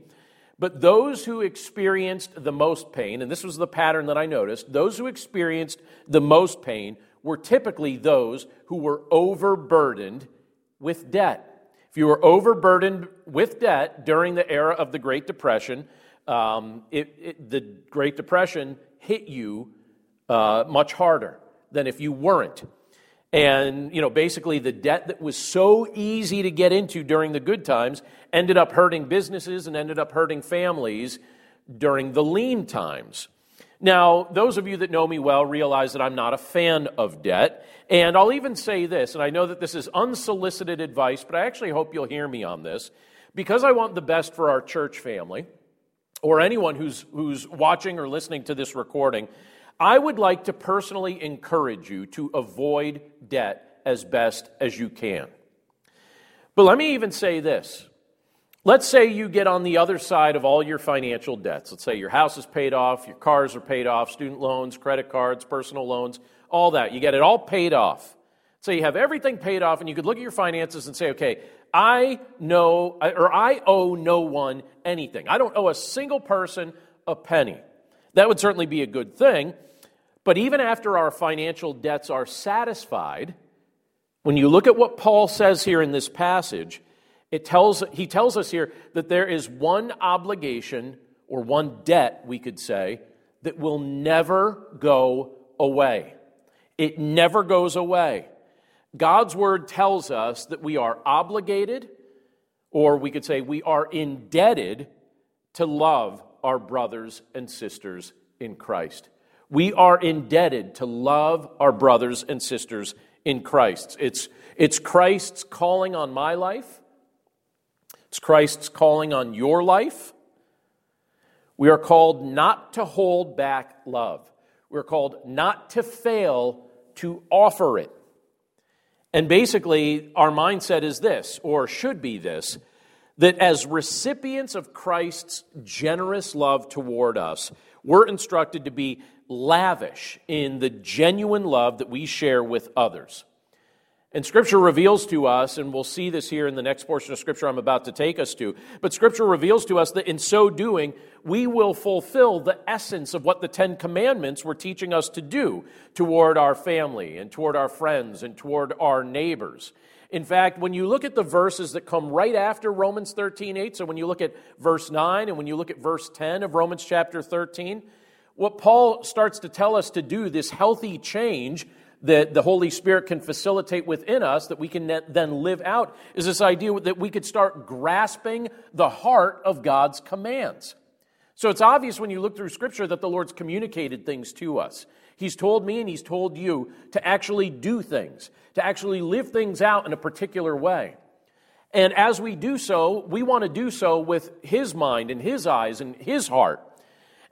But 0.59 0.81
those 0.81 1.25
who 1.25 1.41
experienced 1.41 2.31
the 2.37 2.53
most 2.53 2.93
pain, 2.93 3.23
and 3.23 3.31
this 3.31 3.45
was 3.45 3.57
the 3.57 3.67
pattern 3.67 4.07
that 4.07 4.19
I 4.19 4.27
noticed, 4.27 4.73
those 4.73 4.99
who 4.99 5.07
experienced 5.07 5.81
the 6.09 6.21
most 6.21 6.63
pain 6.63 6.97
were 7.23 7.37
typically 7.37 7.97
those 7.97 8.47
who 8.67 8.77
were 8.77 9.03
overburdened 9.11 10.27
with 10.81 11.11
debt. 11.11 11.58
If 11.91 11.97
you 11.97 12.07
were 12.07 12.23
overburdened 12.25 13.09
with 13.27 13.61
debt 13.61 14.05
during 14.05 14.35
the 14.35 14.49
era 14.49 14.75
of 14.75 14.93
the 14.93 14.99
Great 14.99 15.27
Depression, 15.27 15.89
um, 16.27 16.83
it, 16.91 17.15
it, 17.19 17.51
the 17.51 17.61
Great 17.61 18.17
Depression 18.17 18.77
hit 18.99 19.29
you 19.29 19.71
uh, 20.29 20.65
much 20.69 20.93
harder 20.93 21.39
than 21.73 21.87
if 21.87 22.01
you 22.01 22.13
weren't. 22.13 22.63
And, 23.33 23.95
you 23.95 24.01
know, 24.01 24.11
basically 24.11 24.59
the 24.59 24.73
debt 24.73 25.09
that 25.09 25.21
was 25.21 25.37
so 25.37 25.87
easy 25.95 26.43
to 26.43 26.51
get 26.51 26.73
into 26.73 27.03
during 27.03 27.33
the 27.33 27.41
good 27.41 27.65
times 27.65 28.03
ended 28.33 28.57
up 28.57 28.73
hurting 28.73 29.07
businesses 29.07 29.67
and 29.67 29.77
ended 29.77 29.99
up 29.99 30.13
hurting 30.13 30.43
families 30.43 31.19
during 31.77 32.13
the 32.13 32.25
lean 32.25 32.67
times. 32.67 33.29
Now, 33.81 34.29
those 34.33 34.59
of 34.59 34.67
you 34.67 34.79
that 34.79 34.91
know 34.91 35.07
me 35.07 35.19
well 35.19 35.47
realize 35.47 35.93
that 35.93 36.03
I'm 36.03 36.17
not 36.17 36.35
a 36.35 36.39
fan 36.39 36.89
of 36.99 37.23
debt. 37.23 37.65
And 37.89 38.17
I'll 38.17 38.33
even 38.33 38.57
say 38.57 38.87
this, 38.87 39.15
and 39.15 39.23
I 39.23 39.31
know 39.31 39.47
that 39.47 39.61
this 39.61 39.75
is 39.75 39.89
unsolicited 39.95 40.81
advice, 40.81 41.25
but 41.25 41.37
I 41.37 41.47
actually 41.47 41.71
hope 41.71 41.95
you'll 41.95 42.09
hear 42.09 42.27
me 42.27 42.45
on 42.45 42.63
this. 42.63 42.91
Because 43.35 43.65
I 43.65 43.73
want 43.73 43.95
the 43.95 44.03
best 44.03 44.35
for 44.35 44.51
our 44.51 44.61
church 44.61 44.99
family, 44.99 45.47
or 46.23 46.41
anyone 46.41 46.75
who's, 46.75 47.07
who's 47.13 47.47
watching 47.47 47.99
or 47.99 48.09
listening 48.09 48.45
to 48.45 48.55
this 48.55 48.75
recording, 48.75 49.29
I 49.79 49.97
would 49.97 50.19
like 50.19 50.45
to 50.45 50.53
personally 50.53 51.23
encourage 51.23 51.89
you 51.89 52.07
to 52.07 52.31
avoid 52.35 53.01
debt 53.27 53.81
as 53.87 54.05
best 54.05 54.51
as 54.61 54.79
you 54.79 54.91
can. 54.91 55.29
But 56.57 56.65
let 56.65 56.77
me 56.77 56.95
even 56.95 57.13
say 57.13 57.39
this 57.39 57.87
Let's 58.69 58.87
say 58.87 59.07
you 59.07 59.31
get 59.31 59.47
on 59.47 59.63
the 59.63 59.79
other 59.79 59.97
side 59.97 60.37
of 60.37 60.45
all 60.45 60.63
your 60.63 60.79
financial 60.79 61.39
debts. 61.39 61.71
Let's 61.71 61.83
say 61.83 61.95
your 61.95 62.11
house 62.11 62.37
is 62.37 62.45
paid 62.45 62.75
off, 62.75 63.07
your 63.07 63.17
cars 63.17 63.57
are 63.57 63.63
paid 63.63 63.87
off, 63.87 64.11
student 64.11 64.41
loans, 64.41 64.77
credit 64.77 65.09
cards, 65.09 65.43
personal 65.43 65.89
loans, 65.89 66.21
all 66.51 66.73
that. 66.73 66.93
You 66.93 67.01
get 67.01 67.15
it 67.15 67.23
all 67.23 67.39
paid 67.39 67.73
off. 67.73 68.15
So 68.61 68.71
you 68.71 68.83
have 68.83 68.95
everything 68.95 69.39
paid 69.39 69.63
off, 69.63 69.81
and 69.81 69.89
you 69.89 69.95
could 69.95 70.05
look 70.05 70.19
at 70.19 70.23
your 70.23 70.31
finances 70.31 70.87
and 70.87 70.95
say, 70.95 71.13
okay, 71.13 71.39
I 71.73 72.21
know, 72.39 72.99
or 73.01 73.33
I 73.33 73.63
owe 73.67 73.95
no 73.95 74.21
one 74.21 74.63
anything. 74.85 75.29
I 75.29 75.39
don't 75.39 75.57
owe 75.57 75.71
a 75.71 75.75
single 75.75 76.21
person 76.21 76.75
a 77.07 77.17
penny. 77.17 77.57
That 78.13 78.29
would 78.29 78.39
certainly 78.39 78.67
be 78.67 78.83
a 78.83 78.87
good 78.87 79.17
thing. 79.17 79.55
But 80.25 80.37
even 80.37 80.61
after 80.61 80.99
our 80.99 81.11
financial 81.11 81.73
debts 81.73 82.11
are 82.11 82.27
satisfied, 82.27 83.35
when 84.25 84.37
you 84.37 84.49
look 84.49 84.67
at 84.67 84.77
what 84.77 84.99
Paul 84.99 85.27
says 85.27 85.65
here 85.65 85.81
in 85.81 85.91
this 85.91 86.11
passage, 86.11 86.83
it 87.31 87.45
tells, 87.45 87.83
he 87.93 88.07
tells 88.07 88.37
us 88.37 88.51
here 88.51 88.73
that 88.95 89.09
there 89.09 89.27
is 89.27 89.49
one 89.49 89.93
obligation 90.01 90.97
or 91.27 91.43
one 91.43 91.81
debt, 91.85 92.23
we 92.27 92.39
could 92.39 92.59
say, 92.59 93.01
that 93.43 93.59
will 93.59 93.79
never 93.79 94.67
go 94.79 95.37
away. 95.61 96.15
It 96.79 96.99
never 96.99 97.43
goes 97.43 97.77
away. 97.77 98.27
God's 98.97 99.37
word 99.37 99.69
tells 99.69 100.11
us 100.11 100.47
that 100.47 100.63
we 100.63 100.77
are 100.77 100.99
obligated, 101.05 101.89
or 102.71 102.97
we 102.97 103.11
could 103.11 103.25
say 103.25 103.41
we 103.41 103.63
are 103.63 103.85
indebted 103.85 104.89
to 105.55 105.67
love 105.67 106.23
our 106.43 106.59
brothers 106.59 107.21
and 107.35 107.51
sisters 107.51 108.13
in 108.41 108.57
Christ. 108.57 109.09
We 109.51 109.73
are 109.73 109.99
indebted 109.99 110.77
to 110.77 110.87
love 110.87 111.51
our 111.61 111.73
brothers 111.73 112.25
and 112.27 112.43
sisters 112.43 112.95
in 113.25 113.43
Christ. 113.43 113.97
It's, 114.01 114.29
it's 114.57 114.79
Christ's 114.79 115.45
calling 115.45 115.95
on 115.95 116.13
my 116.13 116.35
life, 116.35 116.81
it's 118.09 118.19
Christ's 118.19 118.69
calling 118.69 119.13
on 119.13 119.35
your 119.35 119.63
life. 119.63 120.13
We 121.57 121.69
are 121.69 121.79
called 121.79 122.25
not 122.25 122.75
to 122.75 122.85
hold 122.85 123.37
back 123.37 123.79
love. 123.85 124.31
We're 124.71 124.85
called 124.85 125.17
not 125.27 125.71
to 125.71 125.83
fail 125.83 126.65
to 126.97 127.23
offer 127.31 127.79
it. 127.79 127.91
And 129.13 129.29
basically, 129.29 130.13
our 130.15 130.31
mindset 130.31 130.83
is 130.83 131.01
this, 131.01 131.41
or 131.43 131.67
should 131.67 132.03
be 132.03 132.19
this, 132.19 132.59
that 133.19 133.39
as 133.39 133.67
recipients 133.67 134.55
of 134.55 134.73
Christ's 134.73 135.45
generous 135.65 136.35
love 136.35 136.69
toward 136.69 137.19
us, 137.19 137.51
we're 137.83 138.07
instructed 138.07 138.67
to 138.67 138.71
be 138.71 139.03
lavish 139.29 140.19
in 140.29 140.59
the 140.59 140.71
genuine 140.71 141.45
love 141.45 141.79
that 141.79 141.91
we 141.91 142.07
share 142.07 142.43
with 142.43 142.69
others. 142.77 143.25
And 144.13 144.25
Scripture 144.25 144.59
reveals 144.59 145.05
to 145.09 145.27
us, 145.27 145.59
and 145.59 145.71
we'll 145.71 145.85
see 145.85 146.09
this 146.09 146.31
here 146.31 146.47
in 146.47 146.55
the 146.55 146.63
next 146.63 146.87
portion 146.87 147.13
of 147.13 147.19
Scripture 147.19 147.47
I'm 147.47 147.59
about 147.59 147.85
to 147.85 147.93
take 147.93 148.19
us 148.19 148.35
to, 148.37 148.55
but 148.81 148.95
Scripture 148.95 149.27
reveals 149.27 149.67
to 149.67 149.79
us 149.79 149.91
that 149.93 150.09
in 150.09 150.19
so 150.19 150.49
doing, 150.49 150.95
we 151.25 151.47
will 151.47 151.75
fulfill 151.75 152.41
the 152.41 152.59
essence 152.67 153.13
of 153.13 153.27
what 153.27 153.43
the 153.43 153.49
Ten 153.49 153.77
Commandments 153.77 154.47
were 154.47 154.55
teaching 154.55 154.95
us 154.95 155.11
to 155.11 155.21
do 155.21 155.67
toward 155.95 156.39
our 156.39 156.55
family 156.55 157.19
and 157.19 157.31
toward 157.31 157.55
our 157.55 157.69
friends 157.69 158.23
and 158.23 158.35
toward 158.35 158.73
our 158.81 159.05
neighbors. 159.05 159.75
In 160.09 160.25
fact, 160.25 160.59
when 160.59 160.73
you 160.73 160.89
look 160.89 161.05
at 161.05 161.15
the 161.15 161.23
verses 161.23 161.73
that 161.73 161.85
come 161.85 162.09
right 162.09 162.35
after 162.35 162.73
Romans 162.73 163.13
13 163.13 163.59
8, 163.59 163.77
so 163.77 163.85
when 163.85 163.99
you 163.99 164.07
look 164.07 164.23
at 164.23 164.35
verse 164.59 164.91
9 164.91 165.29
and 165.29 165.37
when 165.37 165.47
you 165.47 165.55
look 165.55 165.71
at 165.71 165.83
verse 165.83 166.09
10 166.09 166.45
of 166.45 166.55
Romans 166.55 166.83
chapter 166.83 167.21
13, 167.21 167.83
what 168.37 168.57
Paul 168.57 169.03
starts 169.03 169.41
to 169.41 169.51
tell 169.51 169.77
us 169.77 169.91
to 169.91 170.01
do, 170.01 170.31
this 170.31 170.49
healthy 170.49 170.97
change, 170.97 171.67
that 172.03 172.33
the 172.33 172.43
Holy 172.43 172.71
Spirit 172.71 173.07
can 173.07 173.21
facilitate 173.21 173.87
within 173.87 174.23
us 174.23 174.47
that 174.49 174.59
we 174.59 174.69
can 174.69 174.87
then 175.09 175.43
live 175.43 175.61
out 175.65 175.97
is 176.15 176.25
this 176.25 176.41
idea 176.41 176.79
that 176.81 176.99
we 176.99 177.11
could 177.11 177.25
start 177.25 177.67
grasping 177.67 178.49
the 178.73 178.89
heart 178.89 179.43
of 179.45 179.63
God's 179.63 180.01
commands. 180.01 180.77
So 181.35 181.51
it's 181.51 181.61
obvious 181.61 182.01
when 182.01 182.11
you 182.11 182.21
look 182.21 182.37
through 182.37 182.49
Scripture 182.49 182.87
that 182.87 183.01
the 183.01 183.09
Lord's 183.09 183.33
communicated 183.33 184.05
things 184.07 184.33
to 184.35 184.59
us. 184.59 184.87
He's 185.17 185.35
told 185.35 185.67
me 185.67 185.81
and 185.81 185.89
He's 185.89 186.03
told 186.03 186.37
you 186.37 186.73
to 186.93 187.07
actually 187.07 187.51
do 187.51 187.83
things, 187.83 188.31
to 188.55 188.65
actually 188.65 189.03
live 189.03 189.31
things 189.31 189.61
out 189.61 189.87
in 189.87 189.93
a 189.93 189.97
particular 189.97 190.57
way. 190.57 190.97
And 191.73 191.93
as 191.93 192.21
we 192.21 192.35
do 192.35 192.59
so, 192.59 193.05
we 193.07 193.23
want 193.23 193.43
to 193.43 193.49
do 193.49 193.71
so 193.71 194.01
with 194.01 194.31
His 194.43 194.75
mind 194.75 195.11
and 195.11 195.21
His 195.21 195.47
eyes 195.47 195.81
and 195.81 195.97
His 195.97 196.29
heart. 196.29 196.61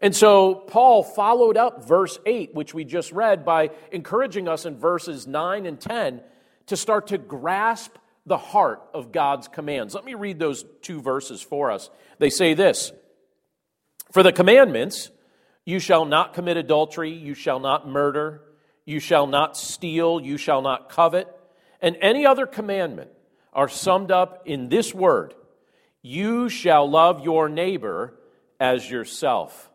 And 0.00 0.14
so 0.14 0.54
Paul 0.54 1.02
followed 1.02 1.56
up 1.56 1.86
verse 1.86 2.18
8, 2.26 2.54
which 2.54 2.74
we 2.74 2.84
just 2.84 3.12
read, 3.12 3.44
by 3.44 3.70
encouraging 3.90 4.46
us 4.48 4.66
in 4.66 4.76
verses 4.76 5.26
9 5.26 5.64
and 5.66 5.80
10 5.80 6.20
to 6.66 6.76
start 6.76 7.08
to 7.08 7.18
grasp 7.18 7.96
the 8.26 8.36
heart 8.36 8.82
of 8.92 9.12
God's 9.12 9.48
commands. 9.48 9.94
Let 9.94 10.04
me 10.04 10.14
read 10.14 10.38
those 10.38 10.64
two 10.82 11.00
verses 11.00 11.40
for 11.40 11.70
us. 11.70 11.88
They 12.18 12.30
say 12.30 12.54
this 12.54 12.92
For 14.12 14.22
the 14.22 14.32
commandments, 14.32 15.10
you 15.64 15.78
shall 15.78 16.04
not 16.04 16.34
commit 16.34 16.56
adultery, 16.56 17.12
you 17.12 17.34
shall 17.34 17.60
not 17.60 17.88
murder, 17.88 18.42
you 18.84 19.00
shall 19.00 19.26
not 19.26 19.56
steal, 19.56 20.20
you 20.20 20.36
shall 20.36 20.60
not 20.60 20.90
covet, 20.90 21.28
and 21.80 21.96
any 22.00 22.26
other 22.26 22.46
commandment 22.46 23.10
are 23.52 23.68
summed 23.68 24.10
up 24.10 24.42
in 24.44 24.68
this 24.68 24.92
word 24.92 25.34
You 26.02 26.48
shall 26.48 26.88
love 26.90 27.24
your 27.24 27.48
neighbor 27.48 28.18
as 28.60 28.90
yourself. 28.90 29.70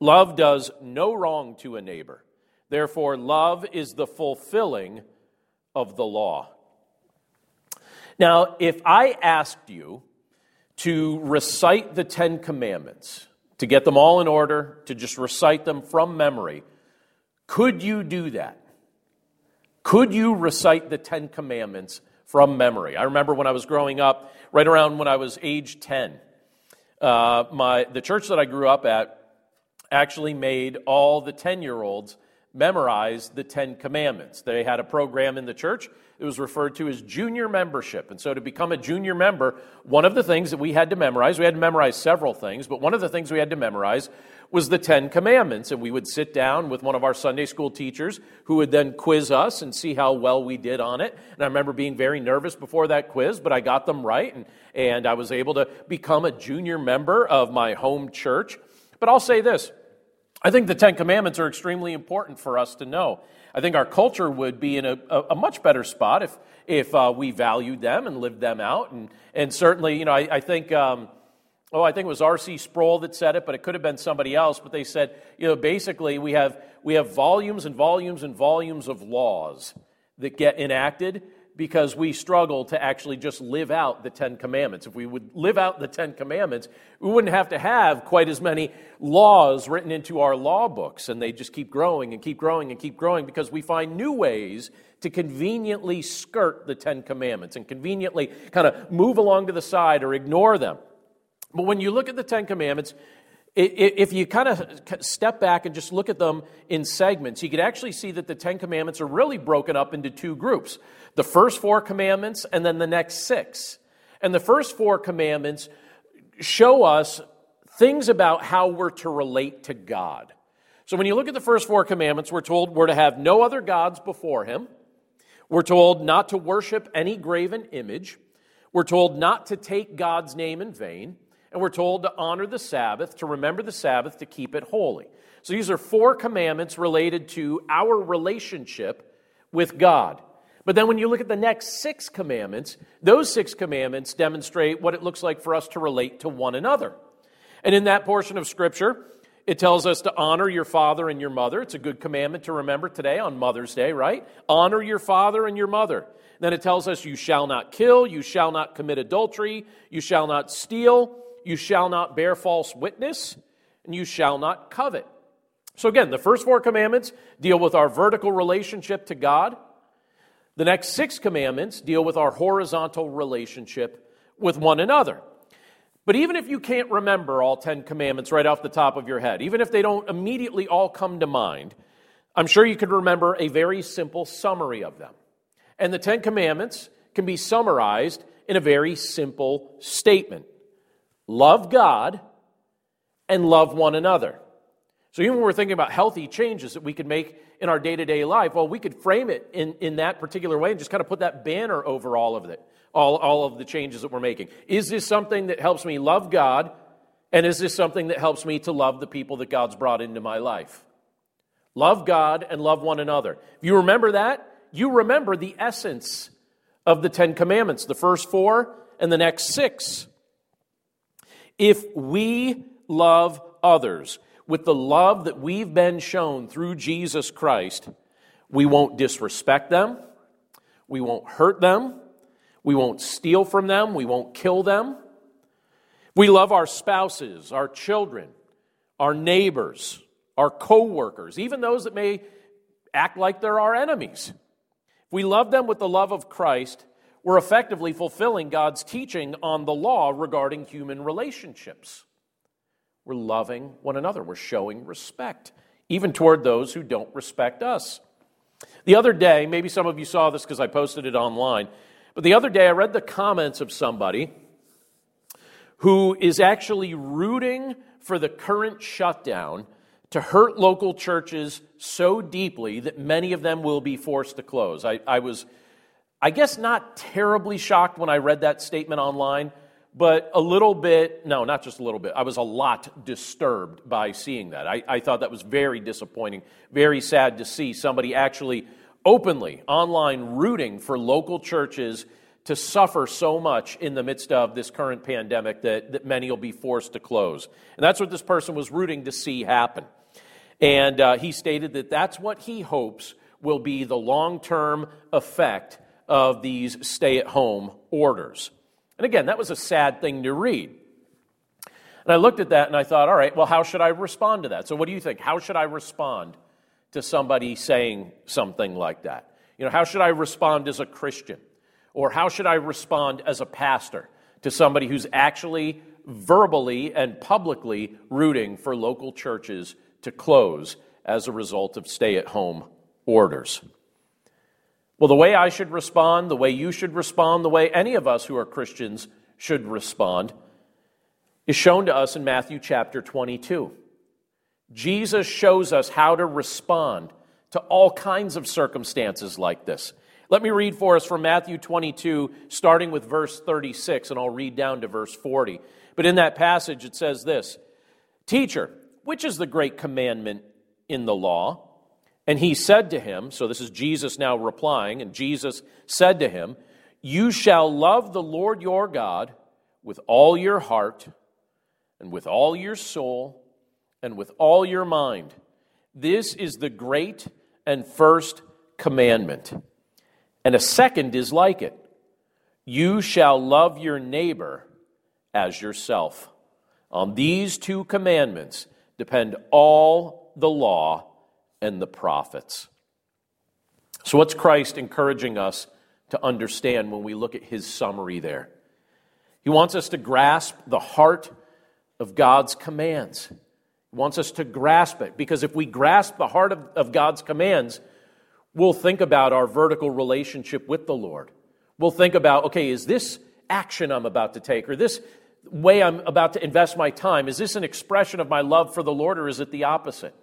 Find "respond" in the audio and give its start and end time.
313.88-314.42, 315.62-316.36, 320.08-320.68, 322.54-323.22, 335.72-336.30, 336.94-337.42, 339.66-340.34, 346.26-347.14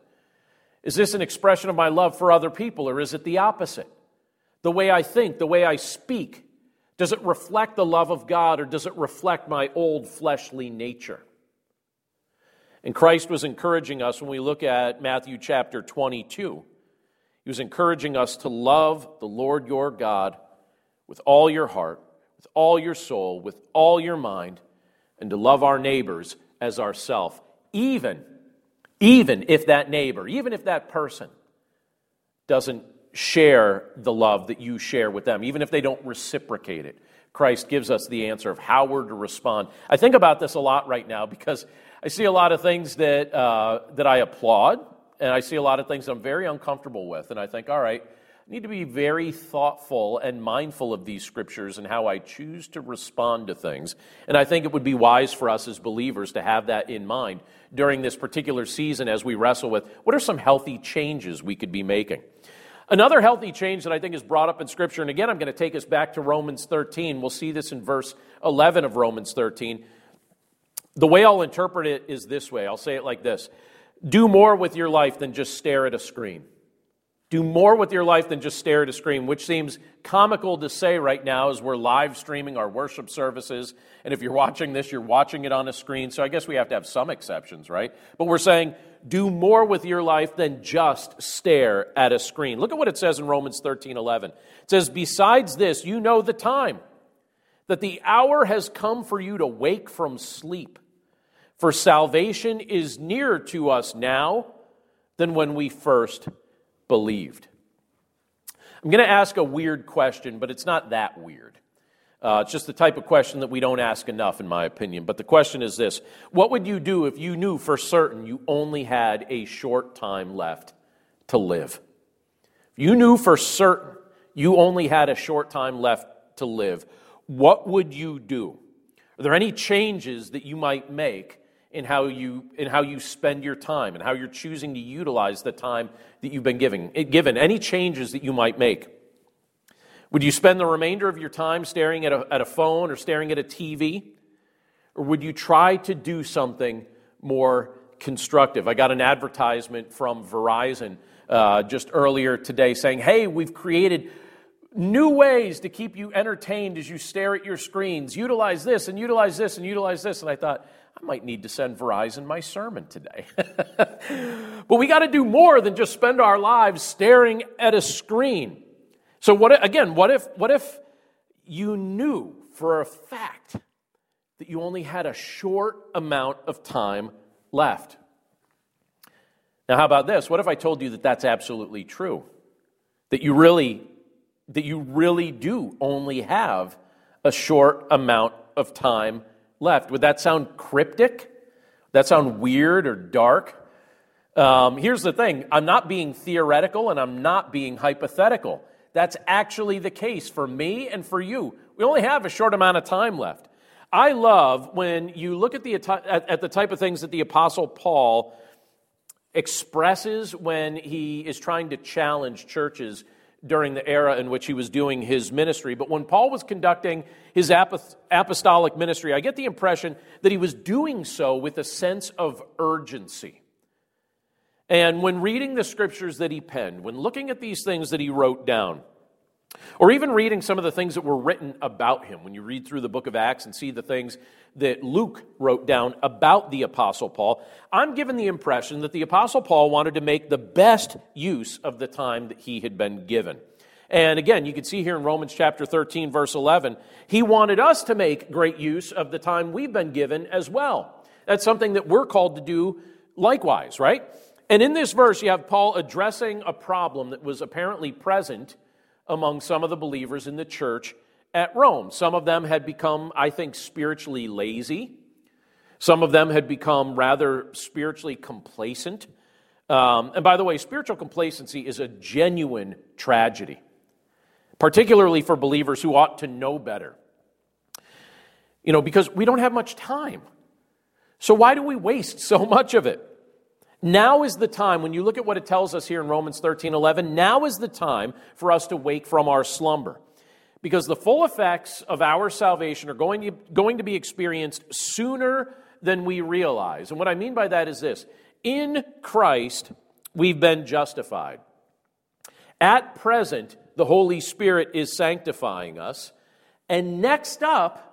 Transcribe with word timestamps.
Is 0.88 0.96
this 0.96 1.14
an 1.14 1.22
expression 1.22 1.70
of 1.70 1.76
my 1.76 1.90
love 1.90 2.18
for 2.18 2.32
other 2.32 2.50
people 2.50 2.88
or 2.88 3.02
is 3.02 3.14
it 3.14 3.26
the 3.26 3.40
opposite? 3.40 3.92
The 4.62 4.72
way 4.72 4.90
I 4.90 5.04
think, 5.04 5.38
the 5.38 5.46
way 5.46 5.66
I 5.66 5.76
speak, 5.76 6.46
does 6.98 7.12
it 7.12 7.22
reflect 7.24 7.76
the 7.76 7.86
love 7.86 8.10
of 8.10 8.26
God 8.26 8.62
or 8.62 8.66
does 8.66 8.86
it 8.86 8.96
reflect 8.96 9.50
my 9.50 9.70
old 9.76 10.08
fleshly 10.08 10.70
nature? 10.70 11.20
And 12.86 12.96
Christ 12.96 13.30
was 13.30 13.44
encouraging 13.44 14.02
us 14.02 14.22
when 14.22 14.32
we 14.32 14.40
look 14.40 14.64
at 14.64 15.02
Matthew 15.02 15.38
chapter 15.38 15.82
22. 15.82 16.64
He 17.44 17.50
was 17.50 17.60
encouraging 17.60 18.16
us 18.16 18.38
to 18.38 18.48
love 18.48 19.10
the 19.20 19.28
Lord 19.28 19.68
your 19.68 19.92
God 19.92 20.38
with 21.06 21.20
all 21.26 21.50
your 21.50 21.68
heart, 21.68 22.02
with 22.38 22.48
all 22.54 22.80
your 22.80 22.96
soul, 22.96 23.42
with 23.42 23.60
all 23.74 24.00
your 24.00 24.16
mind, 24.16 24.62
and 25.20 25.32
to 25.32 25.36
love 25.36 25.64
our 25.64 25.80
neighbors 25.80 26.38
as 26.62 26.80
ourself, 26.80 27.42
even, 27.74 28.24
even 29.00 29.46
if 29.48 29.68
that 29.68 29.90
neighbor, 29.90 30.28
even 30.28 30.54
if 30.54 30.66
that 30.66 30.90
person 30.90 31.30
doesn't 32.48 32.84
share 33.14 33.90
the 33.98 34.14
love 34.14 34.48
that 34.48 34.62
you 34.62 34.78
share 34.78 35.10
with 35.10 35.26
them, 35.26 35.44
even 35.44 35.62
if 35.62 35.72
they 35.72 35.82
don't 35.82 36.04
reciprocate 36.06 36.86
it. 36.86 37.00
Christ 37.34 37.70
gives 37.70 37.92
us 37.92 38.08
the 38.08 38.28
answer 38.28 38.50
of 38.50 38.58
how 38.58 38.86
we're 38.86 39.08
to 39.08 39.14
respond. 39.14 39.68
I 39.90 39.98
think 39.98 40.16
about 40.16 40.40
this 40.40 40.56
a 40.56 40.60
lot 40.60 40.88
right 40.88 41.08
now 41.08 41.26
because 41.26 41.66
I 42.02 42.08
see 42.08 42.24
a 42.24 42.32
lot 42.32 42.52
of 42.52 42.62
things 42.62 42.96
that, 42.96 43.34
uh, 43.34 43.82
that 43.96 44.08
I 44.08 44.18
applaud, 44.18 44.80
and 45.20 45.32
I 45.32 45.42
see 45.42 45.56
a 45.56 45.62
lot 45.62 45.80
of 45.80 45.88
things 45.88 46.08
I'm 46.08 46.20
very 46.20 46.46
uncomfortable 46.46 47.08
with. 47.08 47.32
And 47.32 47.40
I 47.40 47.48
think, 47.48 47.70
all 47.70 47.80
right, 47.80 48.04
I 48.48 48.54
need 48.54 48.64
to 48.64 48.70
be 48.70 48.86
very 48.86 49.34
thoughtful 49.34 50.20
and 50.20 50.42
mindful 50.42 50.94
of 50.94 51.04
these 51.04 51.22
scriptures 51.22 51.78
and 51.78 51.86
how 51.86 52.08
I 52.08 52.20
choose 52.20 52.70
to 52.70 52.82
respond 52.82 53.48
to 53.48 53.56
things. 53.56 53.98
And 54.26 54.38
I 54.38 54.46
think 54.46 54.64
it 54.64 54.72
would 54.72 54.86
be 54.86 54.94
wise 54.94 55.34
for 55.34 55.50
us 55.50 55.68
as 55.68 55.80
believers 55.80 56.32
to 56.32 56.42
have 56.42 56.68
that 56.68 56.90
in 56.90 57.06
mind 57.06 57.42
during 57.76 58.02
this 58.02 58.16
particular 58.16 58.66
season 58.66 59.10
as 59.10 59.26
we 59.26 59.36
wrestle 59.36 59.70
with 59.70 59.84
what 60.06 60.16
are 60.16 60.20
some 60.22 60.38
healthy 60.38 60.78
changes 60.78 61.44
we 61.44 61.58
could 61.58 61.74
be 61.74 61.84
making. 61.84 62.22
Another 62.88 63.20
healthy 63.20 63.52
change 63.52 63.84
that 63.84 63.92
I 63.92 64.00
think 64.00 64.16
is 64.16 64.24
brought 64.24 64.48
up 64.48 64.62
in 64.62 64.68
Scripture, 64.68 65.02
and 65.02 65.12
again, 65.12 65.30
I'm 65.30 65.40
going 65.40 65.52
to 65.52 65.58
take 65.58 65.76
us 65.76 65.84
back 65.84 66.14
to 66.14 66.22
Romans 66.22 66.66
13. 66.68 67.20
We'll 67.20 67.30
see 67.30 67.52
this 67.52 67.74
in 67.74 67.84
verse 67.84 68.16
11 68.46 68.86
of 68.86 68.96
Romans 68.96 69.34
13. 69.34 69.84
The 70.96 71.08
way 71.08 71.26
I'll 71.26 71.42
interpret 71.42 71.86
it 71.86 72.06
is 72.08 72.28
this 72.28 72.50
way 72.50 72.66
I'll 72.66 72.78
say 72.78 72.96
it 72.96 73.04
like 73.04 73.24
this 73.24 73.50
Do 74.08 74.30
more 74.30 74.56
with 74.56 74.78
your 74.78 74.88
life 74.88 75.20
than 75.20 75.34
just 75.34 75.58
stare 75.58 75.86
at 75.86 75.94
a 75.94 76.00
screen. 76.00 76.46
Do 77.30 77.44
more 77.44 77.76
with 77.76 77.92
your 77.92 78.06
life 78.06 78.30
than 78.30 78.40
just 78.40 78.58
stare 78.58 78.84
at 78.84 78.90
a 78.90 78.94
screen, 78.94 79.28
which 79.28 79.46
seems 79.46 79.80
comical 80.02 80.60
to 80.60 80.70
say 80.70 80.98
right 80.98 81.22
now 81.22 81.50
as 81.50 81.62
we're 81.62 81.76
live 81.76 82.18
streaming 82.18 82.56
our 82.56 82.70
worship 82.70 83.10
services. 83.10 83.74
And 84.06 84.14
if 84.14 84.22
you're 84.22 84.32
watching 84.32 84.72
this, 84.72 84.94
you're 84.94 85.02
watching 85.02 85.44
it 85.44 85.52
on 85.52 85.68
a 85.68 85.74
screen. 85.74 86.10
So 86.10 86.24
I 86.24 86.30
guess 86.30 86.48
we 86.48 86.56
have 86.56 86.70
to 86.70 86.76
have 86.76 86.86
some 86.86 87.10
exceptions, 87.10 87.70
right? 87.70 87.94
But 88.18 88.26
we're 88.26 88.38
saying 88.38 88.76
do 89.06 89.30
more 89.30 89.66
with 89.66 89.84
your 89.84 90.02
life 90.02 90.38
than 90.38 90.64
just 90.64 91.22
stare 91.22 91.98
at 91.98 92.14
a 92.14 92.20
screen. 92.20 92.60
Look 92.60 92.72
at 92.72 92.78
what 92.78 92.88
it 92.88 92.98
says 92.98 93.20
in 93.20 93.28
Romans 93.28 93.60
13 93.60 93.98
11. 93.98 94.32
It 94.32 94.70
says, 94.70 94.90
Besides 94.90 95.58
this, 95.58 95.84
you 95.84 96.00
know 96.00 96.22
the 96.22 96.34
time, 96.34 96.80
that 97.68 97.82
the 97.82 98.02
hour 98.06 98.46
has 98.46 98.70
come 98.70 99.04
for 99.04 99.20
you 99.20 99.38
to 99.38 99.48
wake 99.48 99.90
from 99.90 100.18
sleep. 100.18 100.80
For 101.58 101.74
salvation 101.74 102.62
is 102.62 102.98
nearer 102.98 103.40
to 103.40 103.70
us 103.70 103.96
now 103.96 104.54
than 105.18 105.34
when 105.34 105.56
we 105.56 105.68
first 105.68 106.30
believed. 106.88 107.48
I'm 108.84 108.92
going 108.92 109.04
to 109.04 109.10
ask 109.10 109.38
a 109.38 109.44
weird 109.44 109.86
question, 109.86 110.40
but 110.40 110.52
it's 110.52 110.66
not 110.66 110.92
that 110.92 111.18
weird. 111.18 111.58
Uh, 112.22 112.40
it's 112.44 112.52
just 112.52 112.68
the 112.68 112.74
type 112.74 112.98
of 112.98 113.06
question 113.06 113.42
that 113.42 113.50
we 113.50 113.60
don't 113.60 113.80
ask 113.80 114.10
enough, 114.10 114.40
in 114.40 114.48
my 114.48 114.66
opinion. 114.66 115.04
But 115.06 115.18
the 115.18 115.24
question 115.24 115.62
is 115.62 115.78
this 115.78 116.02
What 116.32 116.52
would 116.52 116.66
you 116.66 116.80
do 116.80 117.06
if 117.06 117.20
you 117.20 117.36
knew 117.36 117.58
for 117.58 117.78
certain 117.78 118.26
you 118.26 118.42
only 118.48 118.84
had 118.84 119.26
a 119.30 119.46
short 119.46 119.96
time 119.96 120.36
left 120.36 120.74
to 121.28 121.38
live? 121.38 121.80
If 122.76 122.84
you 122.84 122.96
knew 122.96 123.18
for 123.18 123.38
certain 123.38 123.98
you 124.34 124.58
only 124.58 124.88
had 124.88 125.10
a 125.10 125.16
short 125.16 125.52
time 125.52 125.80
left 125.80 126.08
to 126.38 126.46
live, 126.46 126.86
what 127.28 127.68
would 127.68 127.94
you 127.94 128.20
do? 128.20 128.60
Are 129.20 129.24
there 129.24 129.34
any 129.34 129.52
changes 129.52 130.32
that 130.32 130.46
you 130.46 130.56
might 130.56 130.92
make 130.92 131.40
in 131.72 131.86
how 131.86 132.06
you 132.06 132.46
in 132.58 132.68
how 132.68 132.82
you 132.82 133.00
spend 133.00 133.44
your 133.44 133.56
time 133.56 133.96
and 133.96 134.04
how 134.04 134.14
you're 134.14 134.28
choosing 134.28 134.74
to 134.74 134.80
utilize 134.80 135.44
the 135.44 135.52
time 135.52 135.90
that 136.22 136.32
you've 136.32 136.44
been 136.44 136.58
given 136.58 136.92
given 137.10 137.38
any 137.38 137.60
changes 137.60 138.14
that 138.14 138.24
you 138.24 138.34
might 138.34 138.58
make. 138.58 138.88
Would 140.12 140.24
you 140.24 140.32
spend 140.32 140.60
the 140.60 140.66
remainder 140.66 141.10
of 141.10 141.18
your 141.18 141.30
time 141.30 141.66
staring 141.66 142.06
at 142.06 142.14
a, 142.14 142.26
at 142.32 142.40
a 142.40 142.46
phone 142.46 142.90
or 142.90 142.96
staring 142.96 143.32
at 143.32 143.38
a 143.38 143.44
tv 143.44 144.04
or 144.96 145.04
would 145.04 145.24
you 145.24 145.34
try 145.34 145.78
to 145.78 145.94
do 145.94 146.24
something 146.24 146.86
more 147.22 147.72
constructive? 148.00 148.68
I 148.68 148.74
got 148.74 148.92
an 148.92 149.02
advertisement 149.02 149.92
from 149.92 150.26
verizon 150.26 150.98
uh, 151.28 151.64
just 151.64 151.90
earlier 151.92 152.38
today 152.38 152.74
saying 152.74 153.00
hey 153.00 153.28
we've 153.28 153.54
created 153.54 154.10
new 154.74 155.10
ways 155.10 155.62
to 155.62 155.70
keep 155.70 155.98
you 155.98 156.14
entertained 156.14 156.78
as 156.78 156.90
you 156.90 156.98
stare 156.98 157.36
at 157.36 157.44
your 157.44 157.58
screens. 157.58 158.16
Utilize 158.16 158.64
this 158.64 158.88
and 158.88 158.98
utilize 158.98 159.36
this 159.36 159.58
and 159.58 159.66
utilize 159.66 160.04
this. 160.04 160.22
And 160.22 160.30
i 160.30 160.36
thought 160.36 160.66
I 161.00 161.06
might 161.06 161.24
need 161.24 161.44
to 161.44 161.50
send 161.50 161.78
Verizon 161.78 162.26
my 162.26 162.40
sermon 162.40 162.88
today. 162.88 163.26
but 163.36 164.78
we 164.78 164.88
got 164.88 165.00
to 165.00 165.08
do 165.08 165.24
more 165.24 165.62
than 165.62 165.76
just 165.76 165.94
spend 165.94 166.20
our 166.20 166.40
lives 166.40 166.82
staring 166.82 167.44
at 167.60 167.76
a 167.76 167.82
screen. 167.82 168.64
So 169.20 169.36
what 169.36 169.64
again, 169.64 169.94
what 169.94 170.10
if 170.10 170.28
what 170.38 170.50
if 170.50 170.80
you 171.46 171.78
knew 171.78 172.36
for 172.56 172.82
a 172.82 172.86
fact 172.86 173.58
that 174.40 174.50
you 174.50 174.62
only 174.62 174.84
had 174.84 175.06
a 175.06 175.14
short 175.14 175.76
amount 175.94 176.38
of 176.48 176.64
time 176.64 177.12
left? 177.52 177.98
Now 179.70 179.78
how 179.78 179.86
about 179.86 180.08
this? 180.08 180.32
What 180.32 180.40
if 180.40 180.48
I 180.48 180.56
told 180.56 180.82
you 180.82 180.90
that 180.92 181.04
that's 181.04 181.26
absolutely 181.26 181.84
true? 181.84 182.24
That 183.12 183.22
you 183.22 183.36
really 183.36 183.84
that 184.50 184.64
you 184.64 184.80
really 184.80 185.32
do 185.32 185.78
only 185.80 186.22
have 186.22 186.76
a 187.24 187.32
short 187.32 187.86
amount 187.92 188.34
of 188.56 188.74
time 188.74 189.22
left. 189.60 189.92
Would 189.92 190.02
that 190.02 190.20
sound 190.20 190.58
cryptic? 190.58 191.20
Would 191.20 191.94
that 191.94 192.08
sound 192.08 192.40
weird 192.40 192.88
or 192.88 192.96
dark? 192.96 193.56
Um, 194.36 194.78
here's 194.78 195.02
the 195.02 195.14
thing 195.14 195.46
I'm 195.52 195.66
not 195.66 195.88
being 195.88 196.14
theoretical 196.14 196.90
and 196.90 197.00
I'm 197.00 197.22
not 197.22 197.52
being 197.52 197.78
hypothetical. 197.78 198.64
That's 198.94 199.18
actually 199.28 199.80
the 199.80 199.90
case 199.90 200.30
for 200.30 200.48
me 200.48 200.90
and 200.90 201.06
for 201.06 201.22
you. 201.22 201.56
We 201.76 201.86
only 201.86 202.02
have 202.02 202.26
a 202.26 202.30
short 202.30 202.54
amount 202.54 202.78
of 202.78 202.84
time 202.84 203.18
left. 203.18 203.48
I 203.92 204.12
love 204.12 204.72
when 204.74 205.10
you 205.10 205.38
look 205.38 205.56
at 205.56 205.64
the, 205.64 205.76
at 205.76 206.42
the 206.42 206.50
type 206.50 206.72
of 206.72 206.80
things 206.80 207.02
that 207.02 207.12
the 207.12 207.22
Apostle 207.22 207.68
Paul 207.68 208.38
expresses 209.34 210.36
when 210.36 210.76
he 210.76 211.22
is 211.22 211.40
trying 211.40 211.70
to 211.70 211.78
challenge 211.78 212.48
churches 212.48 213.04
during 213.46 213.76
the 213.76 213.88
era 213.88 214.18
in 214.18 214.30
which 214.30 214.48
he 214.48 214.54
was 214.54 214.70
doing 214.70 215.02
his 215.02 215.32
ministry. 215.32 215.76
But 215.76 215.90
when 215.90 216.06
Paul 216.06 216.32
was 216.32 216.44
conducting 216.44 217.04
his 217.34 217.52
apostolic 217.52 218.76
ministry, 218.76 219.14
I 219.14 219.20
get 219.20 219.36
the 219.36 219.46
impression 219.46 219.96
that 220.22 220.32
he 220.32 220.38
was 220.38 220.54
doing 220.54 221.06
so 221.06 221.38
with 221.38 221.58
a 221.58 221.64
sense 221.64 222.10
of 222.18 222.42
urgency. 222.58 223.42
And 224.70 225.02
when 225.02 225.22
reading 225.22 225.56
the 225.56 225.64
scriptures 225.64 226.18
that 226.18 226.32
he 226.32 226.42
penned, 226.42 226.84
when 226.84 226.98
looking 226.98 227.30
at 227.30 227.40
these 227.40 227.64
things 227.64 227.92
that 227.92 228.00
he 228.00 228.10
wrote 228.10 228.46
down, 228.46 228.82
or 229.80 229.92
even 229.92 230.12
reading 230.12 230.42
some 230.42 230.58
of 230.58 230.64
the 230.64 230.72
things 230.72 230.96
that 230.96 231.04
were 231.04 231.18
written 231.18 231.56
about 231.62 232.06
him, 232.06 232.24
when 232.24 232.34
you 232.34 232.42
read 232.42 232.68
through 232.68 232.82
the 232.82 232.90
book 232.90 233.08
of 233.08 233.16
Acts 233.16 233.46
and 233.46 233.54
see 233.54 233.72
the 233.72 233.84
things 233.84 234.18
that 234.56 234.84
Luke 234.84 235.24
wrote 235.38 235.68
down 235.68 235.94
about 236.02 236.50
the 236.50 236.64
Apostle 236.64 237.10
Paul, 237.10 237.46
I'm 237.72 237.94
given 237.94 238.18
the 238.18 238.28
impression 238.28 238.82
that 238.82 238.92
the 238.92 239.04
Apostle 239.04 239.42
Paul 239.42 239.70
wanted 239.70 239.94
to 239.96 240.02
make 240.02 240.30
the 240.30 240.38
best 240.38 240.98
use 241.14 241.60
of 241.60 241.80
the 241.80 241.88
time 241.88 242.30
that 242.30 242.40
he 242.40 242.60
had 242.60 242.78
been 242.78 243.06
given. 243.06 243.38
And 243.90 244.20
again, 244.20 244.46
you 244.46 244.54
can 244.54 244.64
see 244.64 244.84
here 244.84 244.98
in 244.98 245.04
Romans 245.04 245.34
chapter 245.34 245.66
13, 245.66 246.12
verse 246.12 246.36
11, 246.36 246.76
he 247.08 247.22
wanted 247.22 247.60
us 247.60 247.84
to 247.84 247.96
make 247.96 248.32
great 248.32 248.58
use 248.58 248.92
of 248.92 249.12
the 249.12 249.20
time 249.20 249.54
we've 249.54 249.72
been 249.72 249.92
given 249.92 250.28
as 250.28 250.50
well. 250.50 251.06
That's 251.26 251.44
something 251.44 251.74
that 251.74 251.88
we're 251.88 252.06
called 252.06 252.36
to 252.36 252.42
do 252.42 252.82
likewise, 253.16 253.80
right? 253.80 254.04
And 254.50 254.64
in 254.64 254.74
this 254.74 254.92
verse, 254.94 255.22
you 255.22 255.30
have 255.30 255.48
Paul 255.48 255.76
addressing 255.76 256.42
a 256.46 256.54
problem 256.54 257.12
that 257.12 257.24
was 257.24 257.42
apparently 257.42 257.92
present 257.92 258.56
among 259.10 259.42
some 259.42 259.64
of 259.64 259.70
the 259.70 259.78
believers 259.78 260.28
in 260.28 260.36
the 260.36 260.46
church 260.46 260.96
at 261.34 261.56
Rome. 261.56 261.92
Some 261.92 262.16
of 262.16 262.26
them 262.26 262.44
had 262.44 262.66
become, 262.66 263.12
I 263.16 263.30
think, 263.30 263.56
spiritually 263.56 264.28
lazy. 264.28 264.92
Some 265.80 266.04
of 266.04 266.12
them 266.12 266.30
had 266.30 266.48
become 266.48 266.96
rather 266.96 267.48
spiritually 267.54 268.16
complacent. 268.16 269.08
Um, 269.70 270.12
and 270.16 270.24
by 270.24 270.38
the 270.38 270.44
way, 270.44 270.58
spiritual 270.58 270.96
complacency 270.96 271.66
is 271.66 271.80
a 271.80 271.88
genuine 271.88 272.76
tragedy, 272.96 273.60
particularly 274.60 275.22
for 275.22 275.36
believers 275.36 275.82
who 275.82 275.96
ought 275.96 276.20
to 276.20 276.28
know 276.28 276.58
better. 276.58 276.96
You 278.64 278.74
know, 278.74 278.82
because 278.82 279.10
we 279.10 279.26
don't 279.26 279.40
have 279.40 279.54
much 279.54 279.76
time. 279.76 280.22
So 281.20 281.34
why 281.34 281.56
do 281.56 281.64
we 281.64 281.76
waste 281.76 282.20
so 282.32 282.46
much 282.46 282.74
of 282.74 282.86
it? 282.86 283.07
Now 283.82 284.24
is 284.24 284.36
the 284.36 284.48
time, 284.48 284.82
when 284.82 284.94
you 284.94 285.04
look 285.04 285.18
at 285.18 285.26
what 285.26 285.38
it 285.38 285.46
tells 285.46 285.76
us 285.76 285.88
here 285.88 286.02
in 286.02 286.08
Romans 286.08 286.40
13 286.40 286.74
11, 286.74 287.14
now 287.14 287.46
is 287.46 287.58
the 287.58 287.68
time 287.68 288.14
for 288.36 288.52
us 288.52 288.68
to 288.68 288.76
wake 288.76 289.06
from 289.06 289.28
our 289.28 289.44
slumber. 289.44 290.00
Because 290.62 290.88
the 290.88 290.96
full 290.96 291.24
effects 291.24 291.84
of 291.84 292.02
our 292.02 292.30
salvation 292.30 292.90
are 292.90 292.96
going 292.96 293.22
to, 293.22 293.32
going 293.54 293.78
to 293.78 293.84
be 293.84 293.96
experienced 293.96 294.64
sooner 294.72 295.56
than 295.82 296.06
we 296.06 296.22
realize. 296.22 296.90
And 296.90 296.98
what 296.98 297.08
I 297.08 297.14
mean 297.14 297.36
by 297.36 297.48
that 297.48 297.68
is 297.68 297.80
this 297.80 298.06
in 298.44 298.84
Christ, 299.02 299.72
we've 300.16 300.40
been 300.40 300.66
justified. 300.66 301.40
At 302.60 302.96
present, 302.96 303.56
the 303.76 303.86
Holy 303.86 304.20
Spirit 304.20 304.70
is 304.74 304.98
sanctifying 304.98 305.78
us. 305.78 306.12
And 306.68 307.02
next 307.02 307.44
up, 307.44 307.87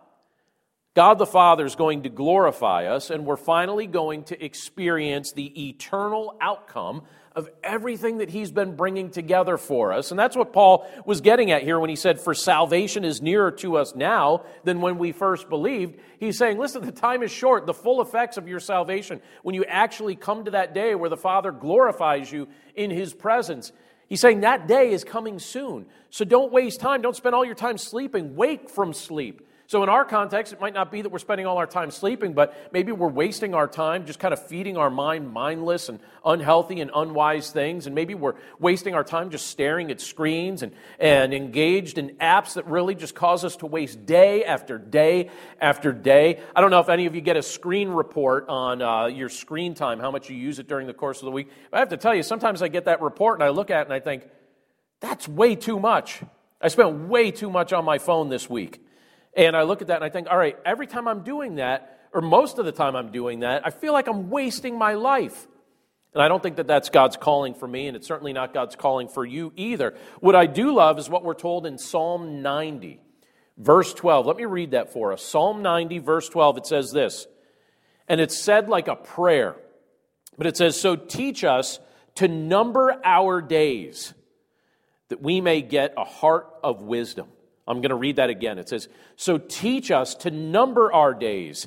God 0.95 1.19
the 1.19 1.27
Father 1.27 1.67
is 1.67 1.75
going 1.75 2.05
to 2.05 2.09
glorify 2.09 2.87
us, 2.87 3.11
and 3.11 3.27
we're 3.27 3.37
finally 3.37 3.89
going 3.89 4.23
to 4.25 4.45
experience 4.45 5.33
the 5.33 5.69
eternal 5.69 6.37
outcome 6.41 7.03
of 7.35 7.49
everything 7.65 8.19
that 8.19 8.31
He's 8.31 8.53
been 8.53 8.77
bringing 8.77 9.11
together 9.11 9.57
for 9.57 9.93
us. 9.93 10.13
And 10.13 10.21
that's 10.21 10.37
what 10.37 10.53
Paul 10.53 10.89
was 11.05 11.21
getting 11.21 11.51
at 11.51 11.65
here 11.65 11.81
when 11.81 11.91
he 11.91 11.97
said, 11.97 12.21
For 12.21 12.33
salvation 12.33 13.05
is 13.05 13.21
nearer 13.21 13.51
to 13.51 13.77
us 13.77 13.97
now 13.97 14.45
than 14.63 14.81
when 14.81 14.99
we 14.99 15.11
first 15.11 15.49
believed. 15.49 15.99
He's 16.21 16.39
saying, 16.39 16.59
Listen, 16.59 16.87
the 16.87 16.93
time 16.93 17.25
is 17.25 17.33
short. 17.33 17.67
The 17.67 17.75
full 17.75 18.01
effects 18.01 18.37
of 18.37 18.47
your 18.47 18.61
salvation, 18.61 19.21
when 19.43 19.57
you 19.57 19.65
actually 19.65 20.15
come 20.15 20.45
to 20.45 20.53
that 20.53 20.75
day 20.75 20.95
where 20.95 21.11
the 21.11 21.17
Father 21.17 21.51
glorifies 21.51 22.31
you 22.31 22.47
in 22.77 22.93
His 22.93 23.13
presence, 23.13 23.73
He's 24.07 24.21
saying 24.21 24.43
that 24.43 24.69
day 24.69 24.93
is 24.93 25.03
coming 25.03 25.41
soon. 25.41 25.87
So 26.11 26.25
don't 26.25 26.53
waste 26.53 26.79
time. 26.79 27.03
Don't 27.03 27.17
spend 27.17 27.35
all 27.35 27.45
your 27.45 27.57
time 27.57 27.79
sleeping. 27.79 28.37
Wake 28.37 28.71
from 28.71 28.93
sleep 28.93 29.45
So, 29.67 29.83
in 29.83 29.89
our 29.89 30.05
context, 30.05 30.53
it 30.53 30.61
might 30.61 30.75
not 30.75 30.93
be 30.93 31.01
that 31.01 31.09
we're 31.09 31.19
spending 31.19 31.47
all 31.47 31.57
our 31.57 31.67
time 31.67 31.91
sleeping, 31.91 32.35
but 32.35 32.55
maybe 32.73 32.93
we're 32.93 33.09
wasting 33.09 33.55
our 33.55 33.67
time 33.67 34.05
just 34.05 34.19
kind 34.19 34.35
of 34.35 34.47
feeding 34.47 34.77
our 34.77 34.91
mind 34.91 35.33
mindless 35.33 35.89
and 35.89 36.01
unhealthy 36.23 36.81
and 36.81 36.91
unwise 36.95 37.51
things. 37.51 37.87
And 37.87 37.95
maybe 37.95 38.15
we're 38.15 38.35
wasting 38.59 38.95
our 38.95 39.05
time 39.05 39.31
just 39.31 39.47
staring 39.47 39.91
at 39.91 40.03
screens 40.03 40.63
and, 40.63 40.73
and 40.99 41.33
engaged 41.33 41.97
in 41.97 42.11
apps 42.17 42.55
that 42.55 42.67
really 42.67 42.95
just 42.95 43.15
cause 43.15 43.43
us 43.43 43.57
to 43.57 43.67
waste 43.67 44.05
day 44.05 44.45
after 44.45 44.77
day 44.77 45.31
after 45.59 45.93
day. 45.93 46.41
I 46.55 46.61
don't 46.61 46.71
know 46.71 46.81
if 46.81 46.91
any 46.91 47.07
of 47.07 47.15
you 47.15 47.23
get 47.23 47.39
a 47.39 47.43
screen 47.43 47.89
report 47.89 48.47
on 48.49 48.83
uh, 48.83 49.07
your 49.07 49.31
screen 49.31 49.75
time, 49.75 49.99
how 49.99 50.11
much 50.11 50.29
you 50.29 50.37
use 50.37 50.59
it 50.59 50.69
during 50.69 50.87
the 50.87 50.95
course 50.95 51.21
of 51.21 51.25
the 51.25 51.33
week. 51.33 51.49
But 51.71 51.79
I 51.79 51.81
have 51.81 51.89
to 51.89 51.97
tell 51.97 52.15
you, 52.15 52.23
sometimes 52.23 52.61
I 52.61 52.69
get 52.69 52.85
that 52.85 53.01
report 53.01 53.41
and 53.41 53.45
I 53.45 53.49
look 53.49 53.71
at 53.71 53.81
it 53.81 53.85
and 53.87 53.95
I 53.95 54.01
think, 54.01 54.29
that's 55.01 55.27
way 55.27 55.55
too 55.57 55.81
much. 55.81 56.23
I 56.61 56.69
spent 56.69 57.09
way 57.09 57.31
too 57.31 57.51
much 57.51 57.73
on 57.73 57.85
my 57.85 57.99
phone 57.99 58.29
this 58.29 58.49
week. 58.49 58.84
And 59.37 59.57
I 59.57 59.63
look 59.63 59.83
at 59.83 59.89
that 59.89 59.97
and 59.97 60.05
I 60.05 60.09
think, 60.09 60.29
all 60.31 60.39
right, 60.39 60.57
every 60.65 60.87
time 60.87 61.09
I'm 61.09 61.23
doing 61.23 61.57
that, 61.57 62.09
or 62.13 62.21
most 62.21 62.59
of 62.59 62.65
the 62.65 62.73
time 62.73 62.95
I'm 62.95 63.11
doing 63.11 63.41
that, 63.41 63.67
I 63.67 63.71
feel 63.71 63.93
like 63.93 64.07
I'm 64.07 64.31
wasting 64.31 64.79
my 64.79 64.95
life. 64.95 65.49
And 66.15 66.23
I 66.23 66.29
don't 66.29 66.41
think 66.41 66.57
that 66.57 66.69
that's 66.69 66.91
God's 66.91 67.17
calling 67.17 67.55
for 67.55 67.67
me, 67.67 67.89
and 67.89 67.97
it's 67.97 68.07
certainly 68.07 68.33
not 68.33 68.55
God's 68.55 68.77
calling 68.77 69.09
for 69.09 69.27
you 69.27 69.53
either. 69.57 69.95
What 70.21 70.37
I 70.37 70.47
do 70.47 70.73
love 70.73 70.99
is 71.01 71.11
what 71.11 71.25
we're 71.25 71.35
told 71.35 71.67
in 71.67 71.77
Psalm 71.77 72.41
90, 72.41 73.01
verse 73.59 73.93
12. 73.93 74.25
Let 74.25 74.37
me 74.37 74.45
read 74.45 74.71
that 74.71 74.93
for 74.93 75.13
us. 75.13 75.25
Psalm 75.25 75.61
90, 75.63 75.99
verse 75.99 76.29
12, 76.29 76.59
it 76.59 76.67
says 76.67 76.93
this, 76.93 77.27
and 78.09 78.21
it's 78.21 78.39
said 78.39 78.69
like 78.69 78.87
a 78.87 78.95
prayer, 78.95 79.57
but 80.39 80.47
it 80.47 80.57
says, 80.57 80.81
So 80.81 80.95
teach 80.95 81.43
us 81.43 81.81
to 82.17 82.29
number 82.29 83.01
our 83.05 83.43
days, 83.43 84.15
that 85.09 85.21
we 85.21 85.41
may 85.41 85.63
get 85.63 85.95
a 85.97 86.05
heart 86.05 86.47
of 86.63 86.81
wisdom. 86.81 87.27
I'm 87.67 87.81
going 87.81 87.91
to 87.91 87.97
read 87.97 88.17
that 88.17 88.31
again. 88.31 88.59
It 88.59 88.69
says, 88.69 88.89
So 89.17 89.39
teach 89.39 89.91
us 89.91 90.15
to 90.17 90.31
number 90.31 90.93
our 90.93 91.15
days 91.15 91.67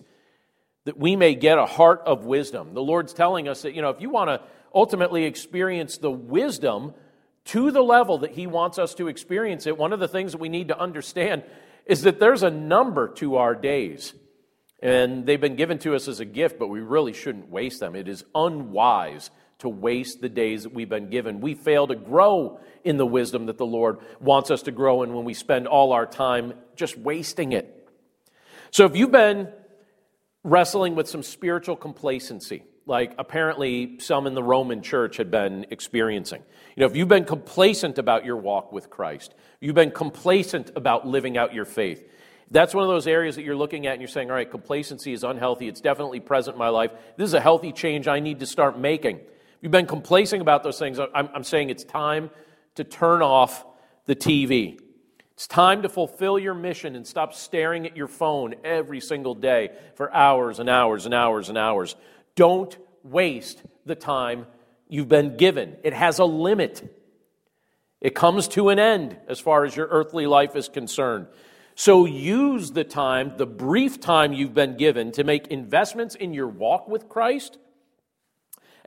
that 0.86 0.97
we 0.97 1.15
may 1.15 1.36
get 1.36 1.57
a 1.57 1.65
heart 1.65 2.01
of 2.05 2.25
wisdom. 2.25 2.73
The 2.73 2.81
Lord's 2.81 3.13
telling 3.13 3.47
us 3.47 3.63
that, 3.63 3.73
you 3.73 3.81
know, 3.81 3.89
if 3.89 3.99
you 3.99 4.10
want 4.10 4.29
to 4.29 4.41
ultimately 4.73 5.25
experience 5.25 5.97
the 5.97 6.12
wisdom 6.12 6.93
to 7.45 7.71
the 7.71 7.81
level 7.81 8.19
that 8.19 8.31
He 8.31 8.47
wants 8.47 8.77
us 8.77 8.93
to 8.95 9.07
experience 9.07 9.67
it, 9.67 9.77
one 9.77 9.91
of 9.91 9.99
the 9.99 10.07
things 10.07 10.31
that 10.33 10.38
we 10.38 10.49
need 10.49 10.69
to 10.69 10.79
understand 10.79 11.43
is 11.86 12.03
that 12.03 12.19
there's 12.19 12.43
a 12.43 12.51
number 12.51 13.10
to 13.15 13.38
our 13.38 13.55
days. 13.55 14.13
And 14.79 15.25
they've 15.25 15.41
been 15.41 15.55
given 15.55 15.79
to 15.79 15.95
us 15.95 16.07
as 16.07 16.19
a 16.19 16.25
gift, 16.25 16.60
but 16.60 16.67
we 16.67 16.81
really 16.81 17.13
shouldn't 17.13 17.49
waste 17.49 17.79
them. 17.79 17.95
It 17.95 18.07
is 18.07 18.23
unwise 18.36 19.31
to 19.60 19.70
waste 19.70 20.22
the 20.22 20.30
days 20.30 20.63
that 20.63 20.74
we've 20.74 20.89
been 20.89 21.10
given. 21.10 21.41
We 21.41 21.56
fail 21.56 21.88
to 21.88 21.96
grow 21.96 22.60
in 22.84 22.98
the 22.98 23.06
wisdom 23.06 23.48
that 23.48 23.58
the 23.58 23.65
Lord 23.65 24.00
wants 24.20 24.52
us 24.52 24.63
to 24.63 24.72
grow 24.72 25.04
in 25.04 25.13
when 25.13 25.26
we 25.26 25.34
spend 25.34 25.67
all 25.67 25.93
our 25.93 26.06
time 26.06 26.54
just 26.76 26.98
wasting 26.98 27.54
it. 27.54 27.89
So 28.72 28.86
if 28.86 28.96
you've 28.96 29.12
been 29.12 29.52
wrestling 30.43 30.96
with 30.96 31.10
some 31.10 31.24
spiritual 31.24 31.76
complacency, 31.76 32.63
like 32.86 33.13
apparently 33.17 34.00
some 34.00 34.28
in 34.28 34.34
the 34.34 34.43
Roman 34.43 34.82
church 34.82 35.17
had 35.17 35.32
been 35.32 35.65
experiencing. 35.72 36.41
You 36.76 36.82
know, 36.82 36.88
if 36.88 36.96
you've 36.96 37.08
been 37.08 37.26
complacent 37.26 37.98
about 37.98 38.26
your 38.26 38.38
walk 38.38 38.72
with 38.72 38.89
Christ, 38.89 39.34
you've 39.60 39.76
been 39.76 39.91
complacent 39.91 40.72
about 40.76 41.08
living 41.08 41.38
out 41.38 41.54
your 41.54 41.65
faith. 41.65 42.08
That's 42.50 42.74
one 42.74 42.84
of 42.84 42.89
those 42.89 43.08
areas 43.08 43.36
that 43.36 43.43
you're 43.43 43.58
looking 43.58 43.88
at 43.88 43.93
and 43.93 44.02
you're 44.02 44.08
saying, 44.08 44.30
all 44.30 44.36
right, 44.38 44.50
complacency 44.50 45.12
is 45.12 45.26
unhealthy. 45.26 45.67
It's 45.67 45.82
definitely 45.82 46.22
present 46.22 46.56
in 46.56 46.60
my 46.60 46.70
life. 46.70 46.91
This 47.17 47.28
is 47.28 47.34
a 47.34 47.41
healthy 47.41 47.74
change 47.74 48.08
I 48.08 48.22
need 48.22 48.39
to 48.39 48.46
start 48.46 48.80
making 48.80 49.20
you've 49.62 49.72
been 49.72 49.86
complacing 49.86 50.41
about 50.41 50.63
those 50.63 50.80
things, 50.80 51.00
I'm, 51.00 51.30
I'm 51.34 51.43
saying 51.43 51.70
it's 51.70 51.84
time 51.84 52.30
to 52.76 52.84
turn 52.84 53.22
off 53.22 53.65
the 54.06 54.15
TV. 54.15 54.80
It's 55.34 55.48
time 55.48 55.84
to 55.84 55.89
fulfill 55.89 56.39
your 56.39 56.56
mission 56.56 56.96
and 56.96 57.06
stop 57.06 57.34
staring 57.34 57.86
at 57.86 57.96
your 57.96 58.08
phone 58.08 58.56
every 58.63 59.00
single 59.00 59.36
day 59.36 59.70
for 59.96 60.13
hours 60.13 60.60
and 60.60 60.70
hours 60.70 61.06
and 61.06 61.13
hours 61.13 61.50
and 61.50 61.58
hours. 61.58 61.96
Don't 62.36 62.76
waste 63.04 63.62
the 63.86 63.96
time 63.96 64.48
you've 64.89 65.10
been 65.10 65.38
given, 65.38 65.78
it 65.84 65.93
has 65.93 66.20
a 66.20 66.26
limit. 66.26 66.93
It 68.00 68.13
comes 68.13 68.48
to 68.50 68.70
an 68.70 68.78
end 68.78 69.17
as 69.28 69.39
far 69.39 69.65
as 69.65 69.76
your 69.76 69.88
earthly 69.88 70.28
life 70.28 70.56
is 70.56 70.70
concerned. 70.70 71.28
So 71.74 72.06
use 72.06 72.72
the 72.72 72.84
time, 72.84 73.34
the 73.38 73.48
brief 73.48 74.00
time 74.00 74.34
you've 74.34 74.54
been 74.54 74.78
given, 74.78 75.12
to 75.13 75.24
make 75.24 75.48
investments 75.48 76.15
in 76.15 76.34
your 76.34 76.48
walk 76.48 76.88
with 76.88 77.10
Christ 77.10 77.58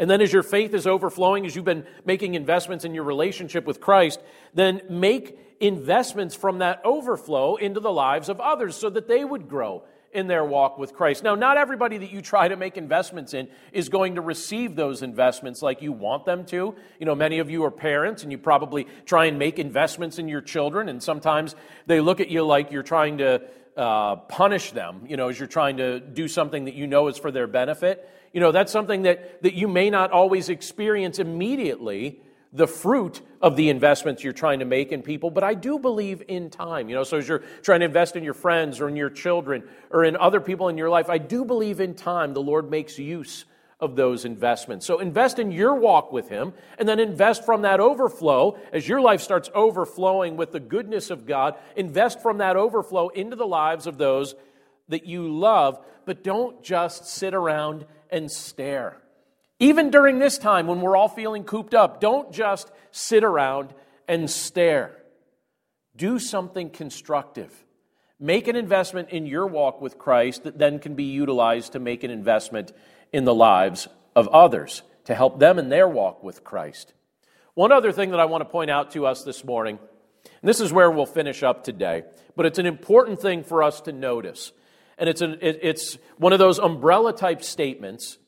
and 0.00 0.10
then 0.10 0.22
as 0.22 0.32
your 0.32 0.42
faith 0.42 0.72
is 0.72 0.86
overflowing, 0.86 1.44
as 1.44 1.54
you've 1.54 1.66
been 1.66 1.84
making 2.06 2.34
investments 2.34 2.86
in 2.86 2.94
your 2.94 3.04
relationship 3.04 3.66
with 3.66 3.82
Christ, 3.82 4.18
then 4.54 4.80
make 4.88 5.38
investments 5.60 6.34
from 6.34 6.60
that 6.60 6.80
overflow 6.86 7.56
into 7.56 7.80
the 7.80 7.92
lives 7.92 8.30
of 8.30 8.40
others 8.40 8.74
so 8.74 8.88
that 8.88 9.08
they 9.08 9.22
would 9.22 9.46
grow 9.46 9.84
in 10.10 10.26
their 10.26 10.42
walk 10.42 10.78
with 10.78 10.94
Christ. 10.94 11.22
Now, 11.22 11.34
not 11.34 11.58
everybody 11.58 11.98
that 11.98 12.10
you 12.10 12.22
try 12.22 12.48
to 12.48 12.56
make 12.56 12.78
investments 12.78 13.34
in 13.34 13.48
is 13.74 13.90
going 13.90 14.14
to 14.14 14.22
receive 14.22 14.74
those 14.74 15.02
investments 15.02 15.60
like 15.60 15.82
you 15.82 15.92
want 15.92 16.24
them 16.24 16.46
to. 16.46 16.74
You 16.98 17.06
know, 17.06 17.14
many 17.14 17.38
of 17.38 17.50
you 17.50 17.62
are 17.64 17.70
parents 17.70 18.22
and 18.22 18.32
you 18.32 18.38
probably 18.38 18.86
try 19.04 19.26
and 19.26 19.38
make 19.38 19.58
investments 19.58 20.18
in 20.18 20.28
your 20.28 20.40
children, 20.40 20.88
and 20.88 21.02
sometimes 21.02 21.54
they 21.86 22.00
look 22.00 22.20
at 22.20 22.30
you 22.30 22.42
like 22.42 22.72
you're 22.72 22.82
trying 22.82 23.18
to 23.18 23.42
uh, 23.76 24.16
punish 24.16 24.72
them, 24.72 25.02
you 25.06 25.16
know, 25.16 25.28
as 25.28 25.38
you're 25.38 25.46
trying 25.46 25.76
to 25.76 26.00
do 26.00 26.26
something 26.26 26.64
that 26.64 26.74
you 26.74 26.86
know 26.86 27.08
is 27.08 27.18
for 27.18 27.30
their 27.30 27.46
benefit. 27.46 28.08
You 28.32 28.40
know, 28.40 28.52
that's 28.52 28.72
something 28.72 29.02
that, 29.02 29.42
that 29.42 29.54
you 29.54 29.68
may 29.68 29.90
not 29.90 30.12
always 30.12 30.48
experience 30.48 31.18
immediately 31.18 32.20
the 32.52 32.66
fruit 32.66 33.20
of 33.40 33.56
the 33.56 33.68
investments 33.68 34.24
you're 34.24 34.32
trying 34.32 34.58
to 34.58 34.64
make 34.64 34.90
in 34.90 35.02
people, 35.02 35.30
but 35.30 35.44
I 35.44 35.54
do 35.54 35.78
believe 35.78 36.22
in 36.26 36.50
time. 36.50 36.88
You 36.88 36.96
know, 36.96 37.04
so 37.04 37.18
as 37.18 37.28
you're 37.28 37.44
trying 37.62 37.80
to 37.80 37.86
invest 37.86 38.16
in 38.16 38.24
your 38.24 38.34
friends 38.34 38.80
or 38.80 38.88
in 38.88 38.96
your 38.96 39.10
children 39.10 39.62
or 39.90 40.04
in 40.04 40.16
other 40.16 40.40
people 40.40 40.68
in 40.68 40.76
your 40.76 40.90
life, 40.90 41.08
I 41.08 41.18
do 41.18 41.44
believe 41.44 41.80
in 41.80 41.94
time 41.94 42.34
the 42.34 42.42
Lord 42.42 42.70
makes 42.70 42.98
use 42.98 43.44
of 43.78 43.96
those 43.96 44.24
investments. 44.24 44.84
So 44.84 44.98
invest 44.98 45.38
in 45.38 45.52
your 45.52 45.74
walk 45.74 46.12
with 46.12 46.28
Him 46.28 46.52
and 46.78 46.88
then 46.88 46.98
invest 46.98 47.44
from 47.44 47.62
that 47.62 47.80
overflow 47.80 48.58
as 48.72 48.86
your 48.86 49.00
life 49.00 49.22
starts 49.22 49.48
overflowing 49.54 50.36
with 50.36 50.52
the 50.52 50.60
goodness 50.60 51.10
of 51.10 51.26
God. 51.26 51.54
Invest 51.76 52.20
from 52.20 52.38
that 52.38 52.56
overflow 52.56 53.08
into 53.08 53.36
the 53.36 53.46
lives 53.46 53.86
of 53.86 53.96
those 53.96 54.34
that 54.88 55.06
you 55.06 55.32
love, 55.32 55.82
but 56.04 56.24
don't 56.24 56.62
just 56.62 57.06
sit 57.06 57.32
around 57.32 57.86
and 58.12 58.30
stare. 58.30 58.96
Even 59.58 59.90
during 59.90 60.18
this 60.18 60.38
time 60.38 60.66
when 60.66 60.80
we're 60.80 60.96
all 60.96 61.08
feeling 61.08 61.44
cooped 61.44 61.74
up, 61.74 62.00
don't 62.00 62.32
just 62.32 62.70
sit 62.90 63.22
around 63.22 63.74
and 64.08 64.30
stare. 64.30 64.96
Do 65.96 66.18
something 66.18 66.70
constructive. 66.70 67.52
Make 68.18 68.48
an 68.48 68.56
investment 68.56 69.10
in 69.10 69.26
your 69.26 69.46
walk 69.46 69.80
with 69.80 69.98
Christ 69.98 70.44
that 70.44 70.58
then 70.58 70.78
can 70.78 70.94
be 70.94 71.04
utilized 71.04 71.72
to 71.72 71.78
make 71.78 72.04
an 72.04 72.10
investment 72.10 72.72
in 73.12 73.24
the 73.24 73.34
lives 73.34 73.88
of 74.16 74.28
others 74.28 74.82
to 75.04 75.14
help 75.14 75.38
them 75.38 75.58
in 75.58 75.68
their 75.68 75.88
walk 75.88 76.22
with 76.22 76.44
Christ. 76.44 76.92
One 77.54 77.72
other 77.72 77.92
thing 77.92 78.10
that 78.10 78.20
I 78.20 78.26
want 78.26 78.42
to 78.42 78.48
point 78.48 78.70
out 78.70 78.92
to 78.92 79.06
us 79.06 79.24
this 79.24 79.44
morning, 79.44 79.78
and 80.24 80.48
this 80.48 80.60
is 80.60 80.72
where 80.72 80.90
we'll 80.90 81.06
finish 81.06 81.42
up 81.42 81.64
today, 81.64 82.04
but 82.36 82.46
it's 82.46 82.58
an 82.58 82.66
important 82.66 83.20
thing 83.20 83.42
for 83.42 83.62
us 83.62 83.80
to 83.82 83.92
notice 83.92 84.52
and 85.00 85.08
it's, 85.08 85.22
it, 85.22 85.58
it's 85.62 85.98
one 86.18 86.32
of 86.32 86.38
those 86.38 86.58
umbrella 86.58 87.12
type 87.12 87.42
statements 87.42 88.18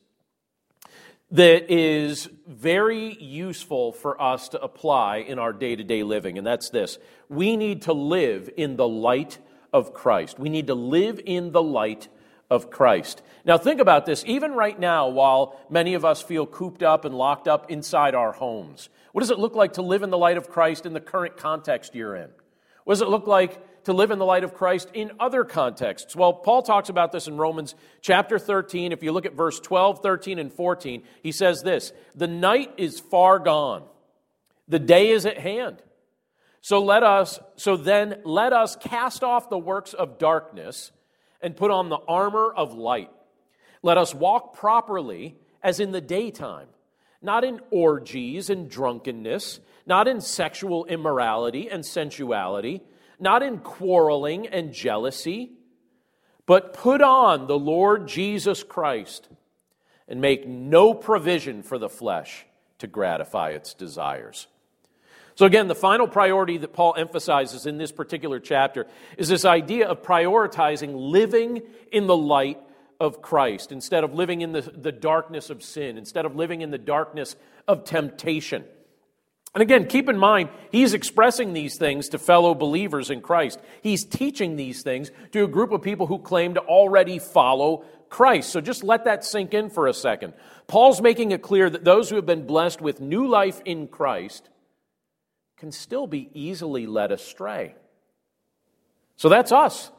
that 1.31 1.71
is 1.71 2.29
very 2.47 3.15
useful 3.21 3.91
for 3.91 4.21
us 4.21 4.49
to 4.49 4.61
apply 4.61 5.17
in 5.17 5.39
our 5.39 5.53
day 5.53 5.75
to 5.75 5.83
day 5.83 6.03
living, 6.03 6.37
and 6.37 6.45
that's 6.45 6.69
this 6.69 6.97
we 7.29 7.55
need 7.55 7.83
to 7.83 7.93
live 7.93 8.49
in 8.57 8.75
the 8.75 8.87
light 8.87 9.37
of 9.71 9.93
Christ. 9.93 10.37
We 10.39 10.49
need 10.49 10.67
to 10.67 10.75
live 10.75 11.21
in 11.23 11.51
the 11.51 11.63
light 11.63 12.09
of 12.49 12.69
Christ. 12.69 13.21
Now, 13.45 13.57
think 13.57 13.79
about 13.79 14.05
this. 14.05 14.23
Even 14.27 14.53
right 14.53 14.79
now, 14.79 15.09
while 15.09 15.59
many 15.69 15.95
of 15.95 16.05
us 16.05 16.21
feel 16.21 16.45
cooped 16.45 16.83
up 16.83 17.05
and 17.05 17.15
locked 17.15 17.47
up 17.47 17.71
inside 17.71 18.13
our 18.13 18.31
homes, 18.31 18.89
what 19.11 19.21
does 19.21 19.31
it 19.31 19.39
look 19.39 19.55
like 19.55 19.73
to 19.73 19.81
live 19.81 20.03
in 20.03 20.11
the 20.11 20.17
light 20.17 20.37
of 20.37 20.49
Christ 20.49 20.85
in 20.85 20.93
the 20.93 20.99
current 20.99 21.37
context 21.37 21.95
you're 21.95 22.15
in? 22.15 22.29
What 22.83 22.93
does 22.93 23.01
it 23.01 23.09
look 23.09 23.27
like 23.27 23.59
to 23.83 23.93
live 23.93 24.11
in 24.11 24.19
the 24.19 24.25
light 24.25 24.43
of 24.43 24.53
Christ 24.53 24.89
in 24.93 25.11
other 25.19 25.43
contexts? 25.43 26.15
Well, 26.15 26.33
Paul 26.33 26.61
talks 26.61 26.89
about 26.89 27.11
this 27.11 27.27
in 27.27 27.37
Romans 27.37 27.75
chapter 28.01 28.39
13. 28.39 28.91
If 28.91 29.03
you 29.03 29.11
look 29.11 29.25
at 29.25 29.33
verse 29.33 29.59
12, 29.59 30.01
13, 30.01 30.39
and 30.39 30.51
14, 30.51 31.03
he 31.21 31.31
says 31.31 31.63
this 31.63 31.93
The 32.15 32.27
night 32.27 32.73
is 32.77 32.99
far 32.99 33.39
gone, 33.39 33.83
the 34.67 34.79
day 34.79 35.09
is 35.09 35.25
at 35.25 35.37
hand. 35.37 35.81
So 36.61 36.81
let 36.81 37.03
us, 37.03 37.39
so 37.57 37.75
then 37.75 38.21
let 38.23 38.53
us 38.53 38.77
cast 38.77 39.21
off 39.21 39.49
the 39.49 39.57
works 39.57 39.93
of 39.93 40.17
darkness 40.17 40.93
and 41.41 41.57
put 41.57 41.71
on 41.71 41.89
the 41.89 41.99
armor 42.07 42.53
of 42.55 42.73
light. 42.73 43.11
Let 43.81 43.97
us 43.97 44.15
walk 44.15 44.55
properly 44.55 45.35
as 45.61 45.81
in 45.81 45.91
the 45.91 45.99
daytime, 45.99 46.67
not 47.21 47.43
in 47.43 47.59
orgies 47.69 48.49
and 48.49 48.69
drunkenness, 48.69 49.59
not 49.85 50.07
in 50.07 50.21
sexual 50.21 50.85
immorality 50.85 51.69
and 51.69 51.85
sensuality 51.85 52.81
not 53.19 53.43
in 53.43 53.59
quarreling 53.59 54.47
and 54.47 54.73
jealousy, 54.73 55.51
but 56.45 56.73
put 56.73 57.01
on 57.01 57.47
the 57.47 57.57
Lord 57.57 58.07
Jesus 58.07 58.63
Christ 58.63 59.29
and 60.07 60.19
make 60.19 60.47
no 60.47 60.93
provision 60.93 61.63
for 61.63 61.77
the 61.77 61.89
flesh 61.89 62.45
to 62.79 62.87
gratify 62.87 63.51
its 63.51 63.73
desires. 63.73 64.47
So, 65.35 65.45
again, 65.45 65.67
the 65.67 65.75
final 65.75 66.07
priority 66.07 66.57
that 66.57 66.73
Paul 66.73 66.93
emphasizes 66.95 67.65
in 67.65 67.77
this 67.77 67.91
particular 67.91 68.39
chapter 68.39 68.85
is 69.17 69.29
this 69.29 69.45
idea 69.45 69.87
of 69.87 70.03
prioritizing 70.03 70.91
living 70.93 71.63
in 71.91 72.05
the 72.05 72.17
light 72.17 72.59
of 72.99 73.21
Christ 73.21 73.71
instead 73.71 74.03
of 74.03 74.13
living 74.13 74.41
in 74.41 74.51
the, 74.51 74.61
the 74.61 74.91
darkness 74.91 75.49
of 75.49 75.63
sin, 75.63 75.97
instead 75.97 76.25
of 76.25 76.35
living 76.35 76.61
in 76.61 76.69
the 76.69 76.77
darkness 76.77 77.35
of 77.67 77.83
temptation. 77.83 78.63
And 79.53 79.61
again, 79.61 79.85
keep 79.87 80.09
in 80.09 80.17
mind, 80.17 80.49
he's 80.71 80.95
expressing 80.95 81.53
these 81.53 81.77
things 81.77 82.09
to 82.09 82.17
fellow 82.17 82.55
believers 82.55 83.11
in 83.11 83.21
Christ. 83.21 83.59
He's 83.83 84.03
teaching 84.03 84.55
these 84.55 84.81
things 84.81 85.11
to 85.31 85.43
a 85.43 85.47
group 85.47 85.71
of 85.71 85.83
people 85.83 86.07
who 86.07 86.17
claim 86.17 86.55
to 86.55 86.61
already 86.61 87.19
follow 87.19 87.85
Christ. 88.09 88.49
So 88.49 88.61
just 88.61 88.83
let 88.83 89.05
that 89.05 89.23
sink 89.23 89.53
in 89.53 89.69
for 89.69 89.85
a 89.87 89.93
second. 89.93 90.33
Paul's 90.65 91.01
making 91.01 91.31
it 91.31 91.43
clear 91.43 91.69
that 91.69 91.83
those 91.83 92.09
who 92.09 92.15
have 92.15 92.25
been 92.25 92.47
blessed 92.47 92.81
with 92.81 92.99
new 92.99 93.27
life 93.27 93.61
in 93.63 93.87
Christ 93.87 94.49
can 95.57 95.71
still 95.71 96.07
be 96.07 96.29
easily 96.33 96.87
led 96.87 97.11
astray. 97.11 97.75
So 99.17 99.29
that's 99.29 99.51
us. 99.51 99.91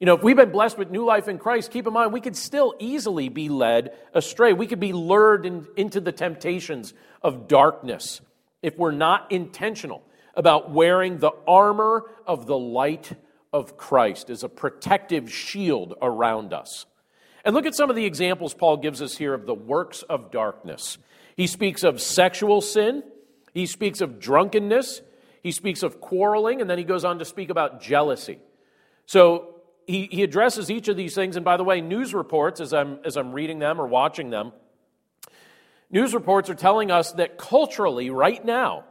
You 0.00 0.06
know, 0.06 0.16
if 0.16 0.22
we've 0.22 0.36
been 0.36 0.52
blessed 0.52 0.78
with 0.78 0.90
new 0.90 1.04
life 1.04 1.28
in 1.28 1.38
Christ, 1.38 1.70
keep 1.70 1.86
in 1.86 1.92
mind 1.92 2.14
we 2.14 2.22
could 2.22 2.36
still 2.36 2.74
easily 2.78 3.28
be 3.28 3.50
led 3.50 3.92
astray. 4.14 4.54
We 4.54 4.66
could 4.66 4.80
be 4.80 4.94
lured 4.94 5.44
in, 5.44 5.66
into 5.76 6.00
the 6.00 6.12
temptations 6.12 6.94
of 7.20 7.46
darkness 7.46 8.22
if 8.62 8.76
we're 8.78 8.92
not 8.92 9.30
intentional 9.32 10.02
about 10.34 10.70
wearing 10.70 11.18
the 11.18 11.32
armor 11.46 12.04
of 12.26 12.46
the 12.46 12.58
light 12.58 13.12
of 13.52 13.76
Christ 13.76 14.30
as 14.30 14.42
a 14.42 14.48
protective 14.48 15.32
shield 15.32 15.94
around 16.00 16.52
us. 16.52 16.86
And 17.44 17.54
look 17.54 17.66
at 17.66 17.74
some 17.74 17.90
of 17.90 17.96
the 17.96 18.04
examples 18.04 18.54
Paul 18.54 18.76
gives 18.76 19.02
us 19.02 19.16
here 19.16 19.34
of 19.34 19.46
the 19.46 19.54
works 19.54 20.02
of 20.02 20.30
darkness. 20.30 20.98
He 21.36 21.46
speaks 21.46 21.82
of 21.82 22.00
sexual 22.00 22.60
sin, 22.60 23.02
he 23.54 23.66
speaks 23.66 24.00
of 24.00 24.20
drunkenness, 24.20 25.02
he 25.42 25.52
speaks 25.52 25.82
of 25.82 26.00
quarreling, 26.00 26.60
and 26.60 26.68
then 26.68 26.78
he 26.78 26.84
goes 26.84 27.04
on 27.04 27.18
to 27.18 27.24
speak 27.24 27.50
about 27.50 27.80
jealousy. 27.80 28.38
So 29.06 29.54
he, 29.86 30.08
he 30.10 30.22
addresses 30.22 30.70
each 30.70 30.88
of 30.88 30.96
these 30.96 31.14
things. 31.14 31.36
And 31.36 31.44
by 31.44 31.56
the 31.56 31.64
way, 31.64 31.80
news 31.80 32.14
reports, 32.14 32.60
as 32.60 32.72
I'm, 32.72 33.00
as 33.04 33.16
I'm 33.16 33.32
reading 33.32 33.58
them 33.58 33.80
or 33.80 33.86
watching 33.86 34.30
them, 34.30 34.52
News 35.90 36.14
reports 36.14 36.48
are 36.48 36.54
telling 36.54 36.90
us 36.90 37.12
that 37.12 37.36
culturally, 37.36 38.10
right 38.10 38.44
now, 38.44 38.84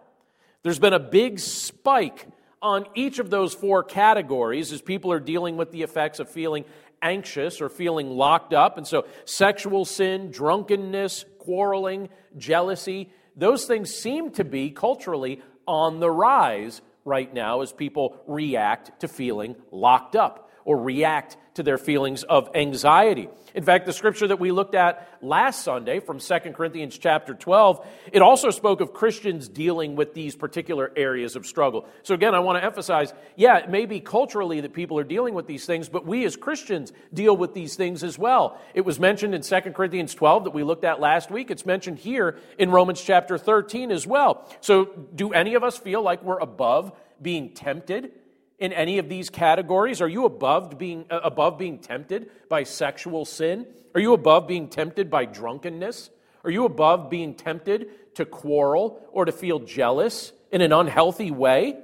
there's 0.63 0.79
been 0.79 0.93
a 0.93 0.99
big 0.99 1.39
spike 1.39 2.27
on 2.61 2.85
each 2.93 3.19
of 3.19 3.29
those 3.29 3.53
four 3.53 3.83
categories 3.83 4.73
as 4.73 4.81
people 4.81 5.11
are 5.13 5.19
dealing 5.19 5.55
with 5.55 5.71
the 5.71 5.81
effects 5.81 6.19
of 6.19 6.29
feeling 6.29 6.65
anxious 7.01 7.61
or 7.61 7.69
feeling 7.69 8.09
locked 8.09 8.53
up. 8.53 8.77
And 8.77 8.85
so, 8.85 9.07
sexual 9.23 9.85
sin, 9.85 10.29
drunkenness, 10.31 11.23
quarreling, 11.37 12.09
jealousy, 12.37 13.11
those 13.37 13.65
things 13.65 13.89
seem 13.95 14.31
to 14.31 14.43
be 14.43 14.69
culturally 14.69 15.41
on 15.65 16.01
the 16.01 16.11
rise 16.11 16.81
right 17.05 17.33
now 17.33 17.61
as 17.61 17.71
people 17.71 18.21
react 18.27 18.99
to 18.99 19.07
feeling 19.07 19.55
locked 19.71 20.17
up 20.17 20.51
or 20.65 20.77
react 20.77 21.37
to 21.59 21.63
their 21.63 21.77
feelings 21.77 22.23
of 22.23 22.49
anxiety. 22.55 23.27
In 23.53 23.65
fact, 23.65 23.85
the 23.85 23.91
scripture 23.91 24.27
that 24.27 24.39
we 24.39 24.53
looked 24.53 24.75
at 24.75 25.17
last 25.21 25.61
Sunday 25.61 25.99
from 25.99 26.19
2 26.19 26.39
Corinthians 26.53 26.97
chapter 26.97 27.33
12, 27.33 27.85
it 28.13 28.21
also 28.21 28.49
spoke 28.49 28.79
of 28.79 28.93
Christians 28.93 29.49
dealing 29.49 29.97
with 29.97 30.13
these 30.13 30.37
particular 30.37 30.89
areas 30.95 31.35
of 31.35 31.45
struggle. 31.45 31.85
So 32.03 32.15
again, 32.15 32.33
I 32.33 32.39
want 32.39 32.59
to 32.59 32.63
emphasize, 32.63 33.13
yeah, 33.35 33.57
it 33.57 33.69
may 33.69 33.85
be 33.85 33.99
culturally 33.99 34.61
that 34.61 34.71
people 34.71 34.97
are 34.99 35.03
dealing 35.03 35.33
with 35.33 35.47
these 35.47 35.65
things, 35.65 35.89
but 35.89 36.05
we 36.05 36.23
as 36.23 36.37
Christians 36.37 36.93
deal 37.13 37.35
with 37.35 37.53
these 37.53 37.75
things 37.75 38.05
as 38.05 38.17
well. 38.17 38.57
It 38.73 38.85
was 38.85 38.97
mentioned 38.97 39.35
in 39.35 39.41
2 39.41 39.59
Corinthians 39.75 40.15
12 40.15 40.45
that 40.45 40.53
we 40.53 40.63
looked 40.63 40.85
at 40.85 41.01
last 41.01 41.29
week. 41.29 41.51
It's 41.51 41.65
mentioned 41.65 41.99
here 41.99 42.37
in 42.57 42.71
Romans 42.71 43.01
chapter 43.01 43.37
13 43.37 43.91
as 43.91 44.07
well. 44.07 44.47
So 44.61 44.85
do 45.13 45.33
any 45.33 45.55
of 45.55 45.63
us 45.65 45.77
feel 45.77 46.01
like 46.01 46.23
we're 46.23 46.39
above 46.39 46.93
being 47.21 47.53
tempted 47.53 48.13
in 48.59 48.73
any 48.73 48.97
of 48.97 49.09
these 49.09 49.29
categories? 49.29 50.01
Are 50.01 50.07
you 50.07 50.25
above 50.25 50.77
being, 50.77 51.05
uh, 51.09 51.21
above 51.23 51.57
being 51.57 51.79
tempted 51.79 52.29
by 52.49 52.63
sexual 52.63 53.25
sin? 53.25 53.65
Are 53.95 54.01
you 54.01 54.13
above 54.13 54.47
being 54.47 54.67
tempted 54.67 55.09
by 55.09 55.25
drunkenness? 55.25 56.09
Are 56.43 56.51
you 56.51 56.65
above 56.65 57.09
being 57.09 57.33
tempted 57.35 58.15
to 58.15 58.25
quarrel 58.25 59.01
or 59.11 59.25
to 59.25 59.31
feel 59.31 59.59
jealous 59.59 60.31
in 60.51 60.61
an 60.61 60.73
unhealthy 60.73 61.31
way? 61.31 61.79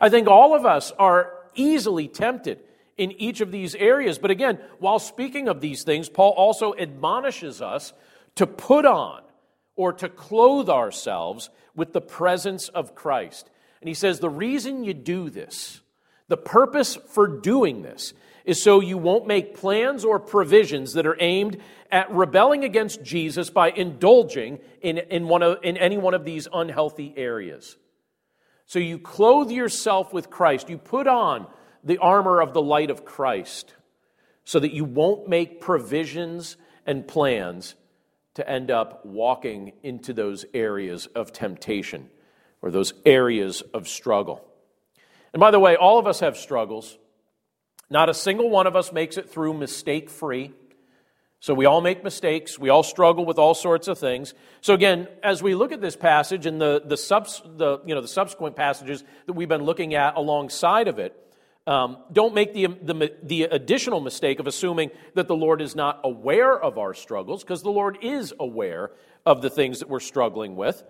I 0.00 0.08
think 0.08 0.28
all 0.28 0.54
of 0.54 0.66
us 0.66 0.92
are 0.98 1.32
easily 1.54 2.08
tempted 2.08 2.60
in 2.96 3.12
each 3.12 3.40
of 3.40 3.50
these 3.50 3.74
areas. 3.74 4.18
But 4.18 4.30
again, 4.30 4.58
while 4.78 4.98
speaking 4.98 5.48
of 5.48 5.60
these 5.60 5.84
things, 5.84 6.08
Paul 6.08 6.32
also 6.32 6.74
admonishes 6.74 7.62
us 7.62 7.92
to 8.36 8.46
put 8.46 8.84
on 8.84 9.22
or 9.74 9.92
to 9.94 10.08
clothe 10.08 10.68
ourselves 10.68 11.50
with 11.74 11.92
the 11.92 12.00
presence 12.00 12.68
of 12.68 12.94
Christ. 12.94 13.48
And 13.80 13.88
he 13.88 13.94
says, 13.94 14.20
The 14.20 14.30
reason 14.30 14.84
you 14.84 14.94
do 14.94 15.30
this, 15.30 15.80
the 16.28 16.36
purpose 16.36 16.96
for 16.96 17.26
doing 17.26 17.82
this, 17.82 18.12
is 18.44 18.62
so 18.62 18.80
you 18.80 18.98
won't 18.98 19.26
make 19.26 19.56
plans 19.56 20.04
or 20.04 20.18
provisions 20.18 20.94
that 20.94 21.06
are 21.06 21.16
aimed 21.20 21.58
at 21.90 22.10
rebelling 22.10 22.64
against 22.64 23.02
Jesus 23.02 23.50
by 23.50 23.70
indulging 23.70 24.58
in, 24.80 24.98
in, 24.98 25.28
one 25.28 25.42
of, 25.42 25.58
in 25.62 25.76
any 25.76 25.98
one 25.98 26.14
of 26.14 26.24
these 26.24 26.48
unhealthy 26.52 27.12
areas. 27.16 27.76
So 28.66 28.78
you 28.78 28.98
clothe 28.98 29.50
yourself 29.50 30.12
with 30.12 30.30
Christ, 30.30 30.70
you 30.70 30.78
put 30.78 31.06
on 31.06 31.46
the 31.82 31.98
armor 31.98 32.40
of 32.40 32.52
the 32.52 32.62
light 32.62 32.90
of 32.90 33.04
Christ 33.04 33.74
so 34.44 34.60
that 34.60 34.72
you 34.72 34.84
won't 34.84 35.28
make 35.28 35.60
provisions 35.60 36.56
and 36.86 37.06
plans 37.06 37.74
to 38.34 38.48
end 38.48 38.70
up 38.70 39.04
walking 39.04 39.72
into 39.82 40.12
those 40.12 40.44
areas 40.54 41.06
of 41.06 41.32
temptation 41.32 42.08
or 42.62 42.70
those 42.70 42.92
areas 43.04 43.62
of 43.74 43.88
struggle. 43.88 44.44
And 45.32 45.40
by 45.40 45.50
the 45.50 45.60
way, 45.60 45.76
all 45.76 45.98
of 45.98 46.06
us 46.06 46.20
have 46.20 46.36
struggles. 46.36 46.98
Not 47.88 48.08
a 48.08 48.14
single 48.14 48.50
one 48.50 48.66
of 48.66 48.76
us 48.76 48.92
makes 48.92 49.16
it 49.16 49.30
through 49.30 49.54
mistake 49.54 50.10
free. 50.10 50.52
So 51.42 51.54
we 51.54 51.64
all 51.64 51.80
make 51.80 52.04
mistakes. 52.04 52.58
We 52.58 52.68
all 52.68 52.82
struggle 52.82 53.24
with 53.24 53.38
all 53.38 53.54
sorts 53.54 53.88
of 53.88 53.98
things. 53.98 54.34
So 54.60 54.74
again, 54.74 55.08
as 55.22 55.42
we 55.42 55.54
look 55.54 55.72
at 55.72 55.80
this 55.80 55.96
passage 55.96 56.44
and 56.44 56.60
the, 56.60 56.82
the, 56.84 56.98
subs, 56.98 57.42
the, 57.56 57.80
you 57.86 57.94
know, 57.94 58.02
the 58.02 58.08
subsequent 58.08 58.56
passages 58.56 59.02
that 59.26 59.32
we've 59.32 59.48
been 59.48 59.64
looking 59.64 59.94
at 59.94 60.16
alongside 60.16 60.86
of 60.86 60.98
it, 60.98 61.16
um, 61.66 61.98
don't 62.12 62.34
make 62.34 62.52
the, 62.52 62.66
the, 62.82 63.14
the 63.22 63.42
additional 63.44 64.00
mistake 64.00 64.38
of 64.38 64.46
assuming 64.46 64.90
that 65.14 65.28
the 65.28 65.36
Lord 65.36 65.62
is 65.62 65.74
not 65.74 66.00
aware 66.04 66.58
of 66.58 66.78
our 66.78 66.92
struggles, 66.92 67.42
because 67.42 67.62
the 67.62 67.70
Lord 67.70 67.98
is 68.02 68.34
aware 68.38 68.90
of 69.24 69.40
the 69.40 69.50
things 69.50 69.78
that 69.78 69.88
we're 69.88 70.00
struggling 70.00 70.56
with. 70.56 70.82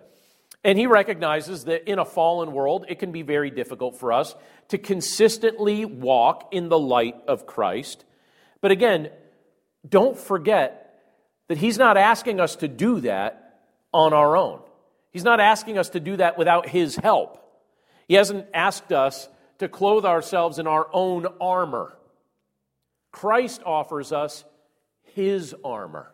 And 0.63 0.77
he 0.77 0.85
recognizes 0.85 1.65
that 1.65 1.89
in 1.89 1.97
a 1.97 2.05
fallen 2.05 2.51
world, 2.51 2.85
it 2.87 2.99
can 2.99 3.11
be 3.11 3.23
very 3.23 3.49
difficult 3.49 3.99
for 3.99 4.13
us 4.13 4.35
to 4.67 4.77
consistently 4.77 5.85
walk 5.85 6.49
in 6.51 6.69
the 6.69 6.77
light 6.77 7.15
of 7.27 7.47
Christ. 7.47 8.05
But 8.61 8.71
again, 8.71 9.09
don't 9.87 10.17
forget 10.17 10.99
that 11.47 11.57
he's 11.57 11.79
not 11.79 11.97
asking 11.97 12.39
us 12.39 12.57
to 12.57 12.67
do 12.67 13.01
that 13.01 13.59
on 13.91 14.13
our 14.13 14.37
own. 14.37 14.61
He's 15.11 15.23
not 15.23 15.39
asking 15.39 15.77
us 15.77 15.89
to 15.89 15.99
do 15.99 16.17
that 16.17 16.37
without 16.37 16.69
his 16.69 16.95
help. 16.95 17.39
He 18.07 18.13
hasn't 18.13 18.45
asked 18.53 18.91
us 18.91 19.27
to 19.57 19.67
clothe 19.67 20.05
ourselves 20.05 20.59
in 20.59 20.67
our 20.67 20.87
own 20.93 21.25
armor. 21.41 21.97
Christ 23.11 23.61
offers 23.65 24.11
us 24.11 24.45
his 25.15 25.55
armor. 25.63 26.11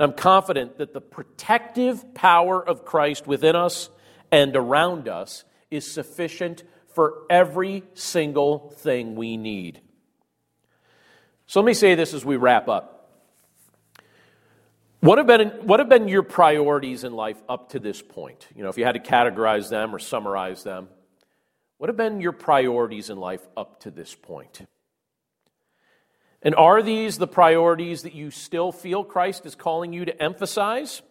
And 0.00 0.12
I'm 0.12 0.16
confident 0.16 0.78
that 0.78 0.94
the 0.94 1.00
protective 1.02 2.14
power 2.14 2.66
of 2.66 2.86
Christ 2.86 3.26
within 3.26 3.54
us 3.54 3.90
and 4.32 4.56
around 4.56 5.08
us 5.08 5.44
is 5.70 5.92
sufficient 5.92 6.64
for 6.94 7.24
every 7.28 7.82
single 7.92 8.70
thing 8.78 9.14
we 9.14 9.36
need. 9.36 9.82
So 11.44 11.60
let 11.60 11.66
me 11.66 11.74
say 11.74 11.96
this 11.96 12.14
as 12.14 12.24
we 12.24 12.36
wrap 12.36 12.66
up. 12.66 13.10
What 15.00 15.18
have, 15.18 15.26
been, 15.26 15.48
what 15.66 15.80
have 15.80 15.90
been 15.90 16.08
your 16.08 16.22
priorities 16.22 17.04
in 17.04 17.12
life 17.12 17.36
up 17.46 17.72
to 17.72 17.78
this 17.78 18.00
point? 18.00 18.48
You 18.56 18.62
know, 18.62 18.70
if 18.70 18.78
you 18.78 18.86
had 18.86 18.92
to 18.92 19.00
categorize 19.00 19.68
them 19.68 19.94
or 19.94 19.98
summarize 19.98 20.62
them, 20.62 20.88
what 21.76 21.90
have 21.90 21.98
been 21.98 22.22
your 22.22 22.32
priorities 22.32 23.10
in 23.10 23.18
life 23.18 23.46
up 23.54 23.80
to 23.80 23.90
this 23.90 24.14
point? 24.14 24.62
And 26.42 26.54
are 26.54 26.82
these 26.82 27.18
the 27.18 27.26
priorities 27.26 28.02
that 28.02 28.14
you 28.14 28.30
still 28.30 28.72
feel 28.72 29.04
Christ 29.04 29.44
is 29.44 29.54
calling 29.54 29.92
you 29.92 30.06
to 30.06 30.22
emphasize? 30.22 31.02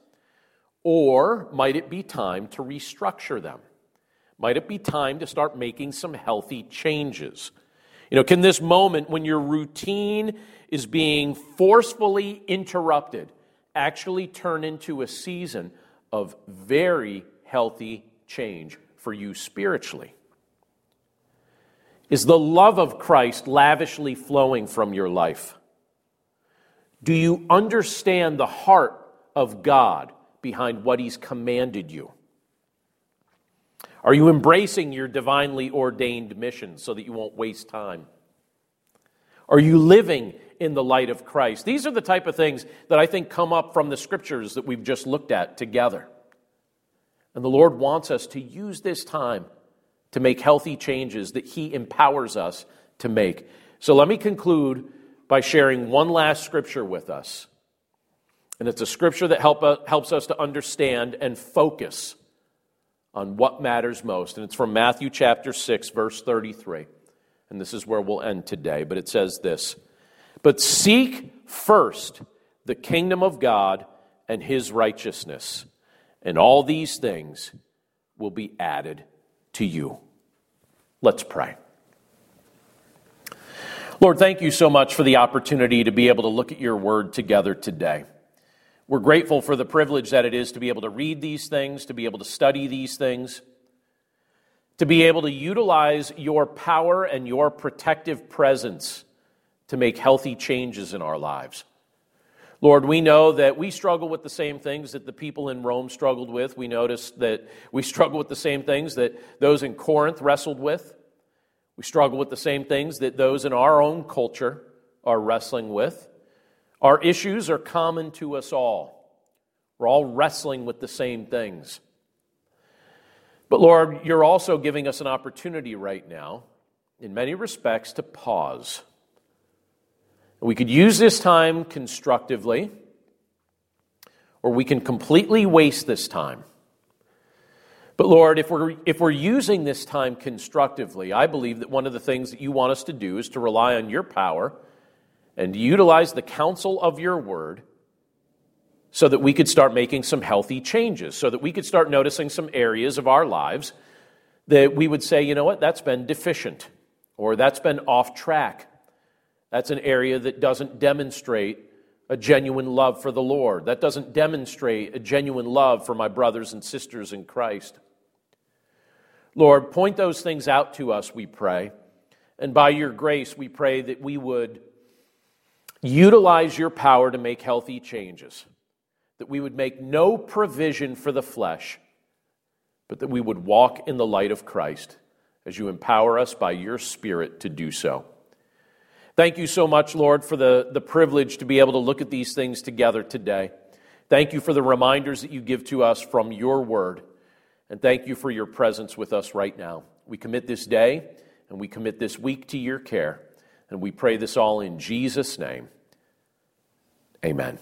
Or 0.83 1.47
might 1.53 1.75
it 1.75 1.89
be 1.89 2.03
time 2.03 2.47
to 2.49 2.63
restructure 2.63 3.41
them? 3.41 3.59
Might 4.39 4.57
it 4.57 4.67
be 4.67 4.79
time 4.79 5.19
to 5.19 5.27
start 5.27 5.57
making 5.57 5.91
some 5.91 6.13
healthy 6.13 6.63
changes? 6.63 7.51
You 8.09 8.15
know, 8.15 8.23
can 8.23 8.41
this 8.41 8.59
moment 8.59 9.09
when 9.09 9.25
your 9.25 9.39
routine 9.39 10.39
is 10.69 10.85
being 10.85 11.35
forcefully 11.35 12.41
interrupted 12.47 13.31
actually 13.75 14.27
turn 14.27 14.63
into 14.63 15.01
a 15.01 15.07
season 15.07 15.71
of 16.11 16.35
very 16.47 17.23
healthy 17.43 18.03
change 18.25 18.79
for 18.95 19.13
you 19.13 19.35
spiritually? 19.35 20.13
Is 22.09 22.25
the 22.25 22.39
love 22.39 22.79
of 22.79 22.97
Christ 22.97 23.47
lavishly 23.47 24.15
flowing 24.15 24.65
from 24.65 24.93
your 24.93 25.09
life? 25.09 25.55
Do 27.03 27.13
you 27.13 27.45
understand 27.49 28.39
the 28.39 28.47
heart 28.47 28.99
of 29.35 29.61
God 29.63 30.11
behind 30.41 30.83
what 30.83 30.99
He's 30.99 31.17
commanded 31.17 31.91
you? 31.91 32.11
Are 34.03 34.13
you 34.13 34.29
embracing 34.29 34.91
your 34.91 35.07
divinely 35.07 35.69
ordained 35.69 36.35
mission 36.37 36.77
so 36.77 36.93
that 36.93 37.05
you 37.05 37.13
won't 37.13 37.35
waste 37.35 37.69
time? 37.69 38.07
Are 39.47 39.59
you 39.59 39.77
living 39.77 40.33
in 40.59 40.73
the 40.73 40.83
light 40.83 41.09
of 41.09 41.25
Christ? 41.25 41.65
These 41.65 41.85
are 41.85 41.91
the 41.91 42.01
type 42.01 42.27
of 42.27 42.35
things 42.35 42.65
that 42.87 42.99
I 42.99 43.05
think 43.05 43.29
come 43.29 43.53
up 43.53 43.73
from 43.73 43.89
the 43.89 43.97
scriptures 43.97 44.55
that 44.55 44.65
we've 44.65 44.83
just 44.83 45.05
looked 45.05 45.31
at 45.31 45.57
together. 45.57 46.07
And 47.35 47.43
the 47.43 47.49
Lord 47.49 47.77
wants 47.77 48.09
us 48.09 48.27
to 48.27 48.41
use 48.41 48.81
this 48.81 49.03
time 49.03 49.45
to 50.11 50.19
make 50.19 50.41
healthy 50.41 50.75
changes 50.75 51.33
that 51.33 51.45
He 51.45 51.73
empowers 51.73 52.37
us 52.37 52.65
to 52.99 53.09
make. 53.09 53.47
So 53.79 53.95
let 53.95 54.07
me 54.07 54.17
conclude 54.17 54.91
by 55.27 55.41
sharing 55.41 55.89
one 55.89 56.09
last 56.09 56.43
scripture 56.43 56.83
with 56.83 57.09
us. 57.09 57.47
And 58.59 58.67
it's 58.67 58.81
a 58.81 58.85
scripture 58.85 59.27
that 59.29 59.39
help, 59.39 59.63
uh, 59.63 59.77
helps 59.87 60.11
us 60.11 60.27
to 60.27 60.41
understand 60.41 61.15
and 61.15 61.37
focus 61.37 62.15
on 63.13 63.37
what 63.37 63.61
matters 63.61 64.03
most. 64.03 64.37
And 64.37 64.43
it's 64.43 64.55
from 64.55 64.73
Matthew 64.73 65.09
chapter 65.09 65.53
6, 65.53 65.89
verse 65.91 66.21
33. 66.21 66.87
And 67.49 67.61
this 67.61 67.73
is 67.73 67.87
where 67.87 68.01
we'll 68.01 68.21
end 68.21 68.45
today. 68.45 68.83
But 68.83 68.97
it 68.97 69.07
says 69.07 69.39
this 69.41 69.75
But 70.43 70.59
seek 70.59 71.33
first 71.45 72.21
the 72.65 72.75
kingdom 72.75 73.23
of 73.23 73.39
God 73.39 73.85
and 74.27 74.43
his 74.43 74.71
righteousness, 74.71 75.65
and 76.21 76.37
all 76.37 76.63
these 76.63 76.97
things 76.97 77.51
will 78.17 78.29
be 78.29 78.53
added 78.59 79.03
to 79.59 79.65
you. 79.65 79.97
Let's 81.01 81.23
pray. 81.23 81.55
Lord, 83.99 84.17
thank 84.17 84.41
you 84.41 84.51
so 84.51 84.69
much 84.69 84.95
for 84.95 85.03
the 85.03 85.17
opportunity 85.17 85.83
to 85.83 85.91
be 85.91 86.07
able 86.07 86.23
to 86.23 86.29
look 86.29 86.53
at 86.53 86.61
your 86.61 86.77
word 86.77 87.11
together 87.11 87.53
today. 87.53 88.05
We're 88.87 88.99
grateful 88.99 89.41
for 89.41 89.57
the 89.57 89.65
privilege 89.65 90.11
that 90.11 90.23
it 90.23 90.33
is 90.33 90.53
to 90.53 90.61
be 90.61 90.69
able 90.69 90.83
to 90.83 90.89
read 90.89 91.19
these 91.19 91.49
things, 91.49 91.85
to 91.87 91.93
be 91.93 92.05
able 92.05 92.19
to 92.19 92.25
study 92.25 92.67
these 92.67 92.95
things, 92.95 93.41
to 94.77 94.85
be 94.85 95.03
able 95.03 95.23
to 95.23 95.31
utilize 95.31 96.13
your 96.15 96.45
power 96.45 97.03
and 97.03 97.27
your 97.27 97.51
protective 97.51 98.29
presence 98.29 99.03
to 99.67 99.75
make 99.75 99.97
healthy 99.97 100.35
changes 100.35 100.93
in 100.93 101.01
our 101.01 101.17
lives. 101.17 101.65
Lord, 102.61 102.83
we 102.83 102.99
know 102.99 103.31
that 103.33 103.57
we 103.57 103.71
struggle 103.71 104.09
with 104.09 104.21
the 104.21 104.29
same 104.29 104.59
things 104.59 104.91
that 104.91 105.05
the 105.05 105.13
people 105.13 105.49
in 105.49 105.63
Rome 105.63 105.89
struggled 105.89 106.29
with. 106.29 106.57
We 106.57 106.67
notice 106.67 107.11
that 107.11 107.47
we 107.71 107.81
struggle 107.83 108.17
with 108.17 108.27
the 108.27 108.35
same 108.35 108.63
things 108.63 108.95
that 108.95 109.39
those 109.39 109.63
in 109.63 109.75
Corinth 109.75 110.21
wrestled 110.21 110.59
with. 110.59 110.93
We 111.77 111.83
struggle 111.83 112.17
with 112.17 112.29
the 112.29 112.37
same 112.37 112.65
things 112.65 112.99
that 112.99 113.15
those 113.15 113.45
in 113.45 113.53
our 113.53 113.81
own 113.81 114.03
culture 114.03 114.63
are 115.05 115.19
wrestling 115.19 115.69
with. 115.69 116.07
Our 116.81 117.01
issues 117.01 117.49
are 117.49 117.57
common 117.57 118.11
to 118.11 118.35
us 118.35 118.51
all. 118.51 118.99
We're 119.77 119.87
all 119.87 120.05
wrestling 120.05 120.65
with 120.65 120.81
the 120.81 120.87
same 120.89 121.25
things. 121.25 121.79
But 123.47 123.61
Lord, 123.61 124.01
you're 124.03 124.23
also 124.23 124.57
giving 124.57 124.87
us 124.87 124.99
an 124.99 125.07
opportunity 125.07 125.75
right 125.75 126.07
now, 126.07 126.43
in 126.99 127.13
many 127.13 127.33
respects, 127.33 127.93
to 127.93 128.03
pause. 128.03 128.81
We 130.41 130.55
could 130.55 130.69
use 130.69 130.97
this 130.97 131.19
time 131.19 131.65
constructively, 131.65 132.71
or 134.41 134.53
we 134.53 134.63
can 134.63 134.79
completely 134.79 135.45
waste 135.45 135.85
this 135.85 136.07
time. 136.07 136.43
But 137.97 138.07
Lord, 138.07 138.39
if 138.39 138.49
we're, 138.49 138.75
if 138.85 139.01
we're 139.01 139.11
using 139.11 139.65
this 139.65 139.83
time 139.83 140.15
constructively, 140.15 141.11
I 141.11 141.27
believe 141.27 141.59
that 141.59 141.69
one 141.69 141.85
of 141.85 141.91
the 141.91 141.99
things 141.99 142.31
that 142.31 142.39
you 142.39 142.49
want 142.53 142.71
us 142.71 142.85
to 142.85 142.93
do 142.93 143.17
is 143.17 143.27
to 143.29 143.41
rely 143.41 143.75
on 143.75 143.89
your 143.89 144.03
power 144.03 144.53
and 145.35 145.53
utilize 145.53 146.13
the 146.13 146.21
counsel 146.21 146.81
of 146.81 146.99
your 146.99 147.17
word 147.17 147.61
so 148.91 149.09
that 149.09 149.19
we 149.19 149.33
could 149.33 149.49
start 149.49 149.73
making 149.73 150.03
some 150.03 150.21
healthy 150.21 150.61
changes, 150.61 151.15
so 151.15 151.29
that 151.29 151.41
we 151.41 151.51
could 151.51 151.65
start 151.65 151.89
noticing 151.89 152.29
some 152.29 152.49
areas 152.53 152.97
of 152.97 153.09
our 153.09 153.25
lives 153.25 153.73
that 154.47 154.73
we 154.73 154.87
would 154.87 155.03
say, 155.03 155.21
you 155.21 155.35
know 155.35 155.43
what, 155.43 155.59
that's 155.59 155.81
been 155.81 156.05
deficient 156.05 156.69
or 157.17 157.35
that's 157.35 157.59
been 157.59 157.79
off 157.79 158.15
track. 158.15 158.68
That's 159.51 159.71
an 159.71 159.79
area 159.79 160.19
that 160.19 160.39
doesn't 160.39 160.79
demonstrate 160.79 161.65
a 162.09 162.17
genuine 162.17 162.67
love 162.67 163.01
for 163.01 163.11
the 163.11 163.21
Lord. 163.21 163.65
That 163.65 163.81
doesn't 163.81 164.13
demonstrate 164.13 164.95
a 164.95 164.99
genuine 164.99 165.45
love 165.45 165.85
for 165.85 165.93
my 165.95 166.07
brothers 166.07 166.53
and 166.53 166.63
sisters 166.63 167.13
in 167.13 167.23
Christ. 167.25 167.77
Lord, 169.35 169.71
point 169.71 169.95
those 169.95 170.21
things 170.21 170.47
out 170.47 170.73
to 170.75 170.91
us, 170.91 171.13
we 171.13 171.25
pray. 171.25 171.71
And 172.39 172.53
by 172.53 172.69
your 172.69 172.89
grace, 172.89 173.37
we 173.37 173.47
pray 173.47 173.81
that 173.81 174.01
we 174.01 174.17
would 174.17 174.61
utilize 175.81 176.57
your 176.57 176.69
power 176.69 177.11
to 177.11 177.17
make 177.17 177.41
healthy 177.41 177.79
changes, 177.79 178.45
that 179.19 179.29
we 179.29 179.39
would 179.39 179.55
make 179.55 179.81
no 179.81 180.17
provision 180.17 180.95
for 180.95 181.11
the 181.11 181.21
flesh, 181.21 181.79
but 182.87 182.99
that 182.99 183.09
we 183.09 183.21
would 183.21 183.45
walk 183.45 183.87
in 183.87 183.97
the 183.97 184.05
light 184.05 184.31
of 184.31 184.45
Christ 184.45 184.97
as 185.45 185.57
you 185.57 185.67
empower 185.67 186.17
us 186.17 186.33
by 186.33 186.51
your 186.51 186.77
Spirit 186.77 187.41
to 187.41 187.49
do 187.49 187.71
so. 187.71 188.05
Thank 189.19 189.37
you 189.37 189.47
so 189.47 189.67
much, 189.67 189.95
Lord, 189.95 190.23
for 190.23 190.37
the, 190.37 190.69
the 190.71 190.79
privilege 190.79 191.39
to 191.39 191.45
be 191.45 191.59
able 191.59 191.73
to 191.73 191.77
look 191.77 191.99
at 191.99 192.09
these 192.09 192.33
things 192.33 192.61
together 192.61 193.03
today. 193.03 193.51
Thank 194.07 194.31
you 194.31 194.39
for 194.39 194.53
the 194.53 194.63
reminders 194.63 195.23
that 195.23 195.31
you 195.33 195.41
give 195.41 195.65
to 195.65 195.83
us 195.83 195.99
from 195.99 196.31
your 196.31 196.63
word. 196.63 197.01
And 197.69 197.81
thank 197.81 198.07
you 198.07 198.15
for 198.15 198.31
your 198.31 198.45
presence 198.45 198.97
with 198.97 199.11
us 199.11 199.35
right 199.35 199.57
now. 199.57 199.83
We 200.05 200.15
commit 200.15 200.47
this 200.47 200.65
day 200.65 201.03
and 201.49 201.59
we 201.59 201.67
commit 201.67 201.99
this 201.99 202.17
week 202.17 202.47
to 202.47 202.57
your 202.57 202.79
care. 202.79 203.19
And 203.69 203.81
we 203.81 203.91
pray 203.91 204.15
this 204.15 204.37
all 204.37 204.61
in 204.61 204.79
Jesus' 204.79 205.37
name. 205.37 205.67
Amen. 207.25 207.59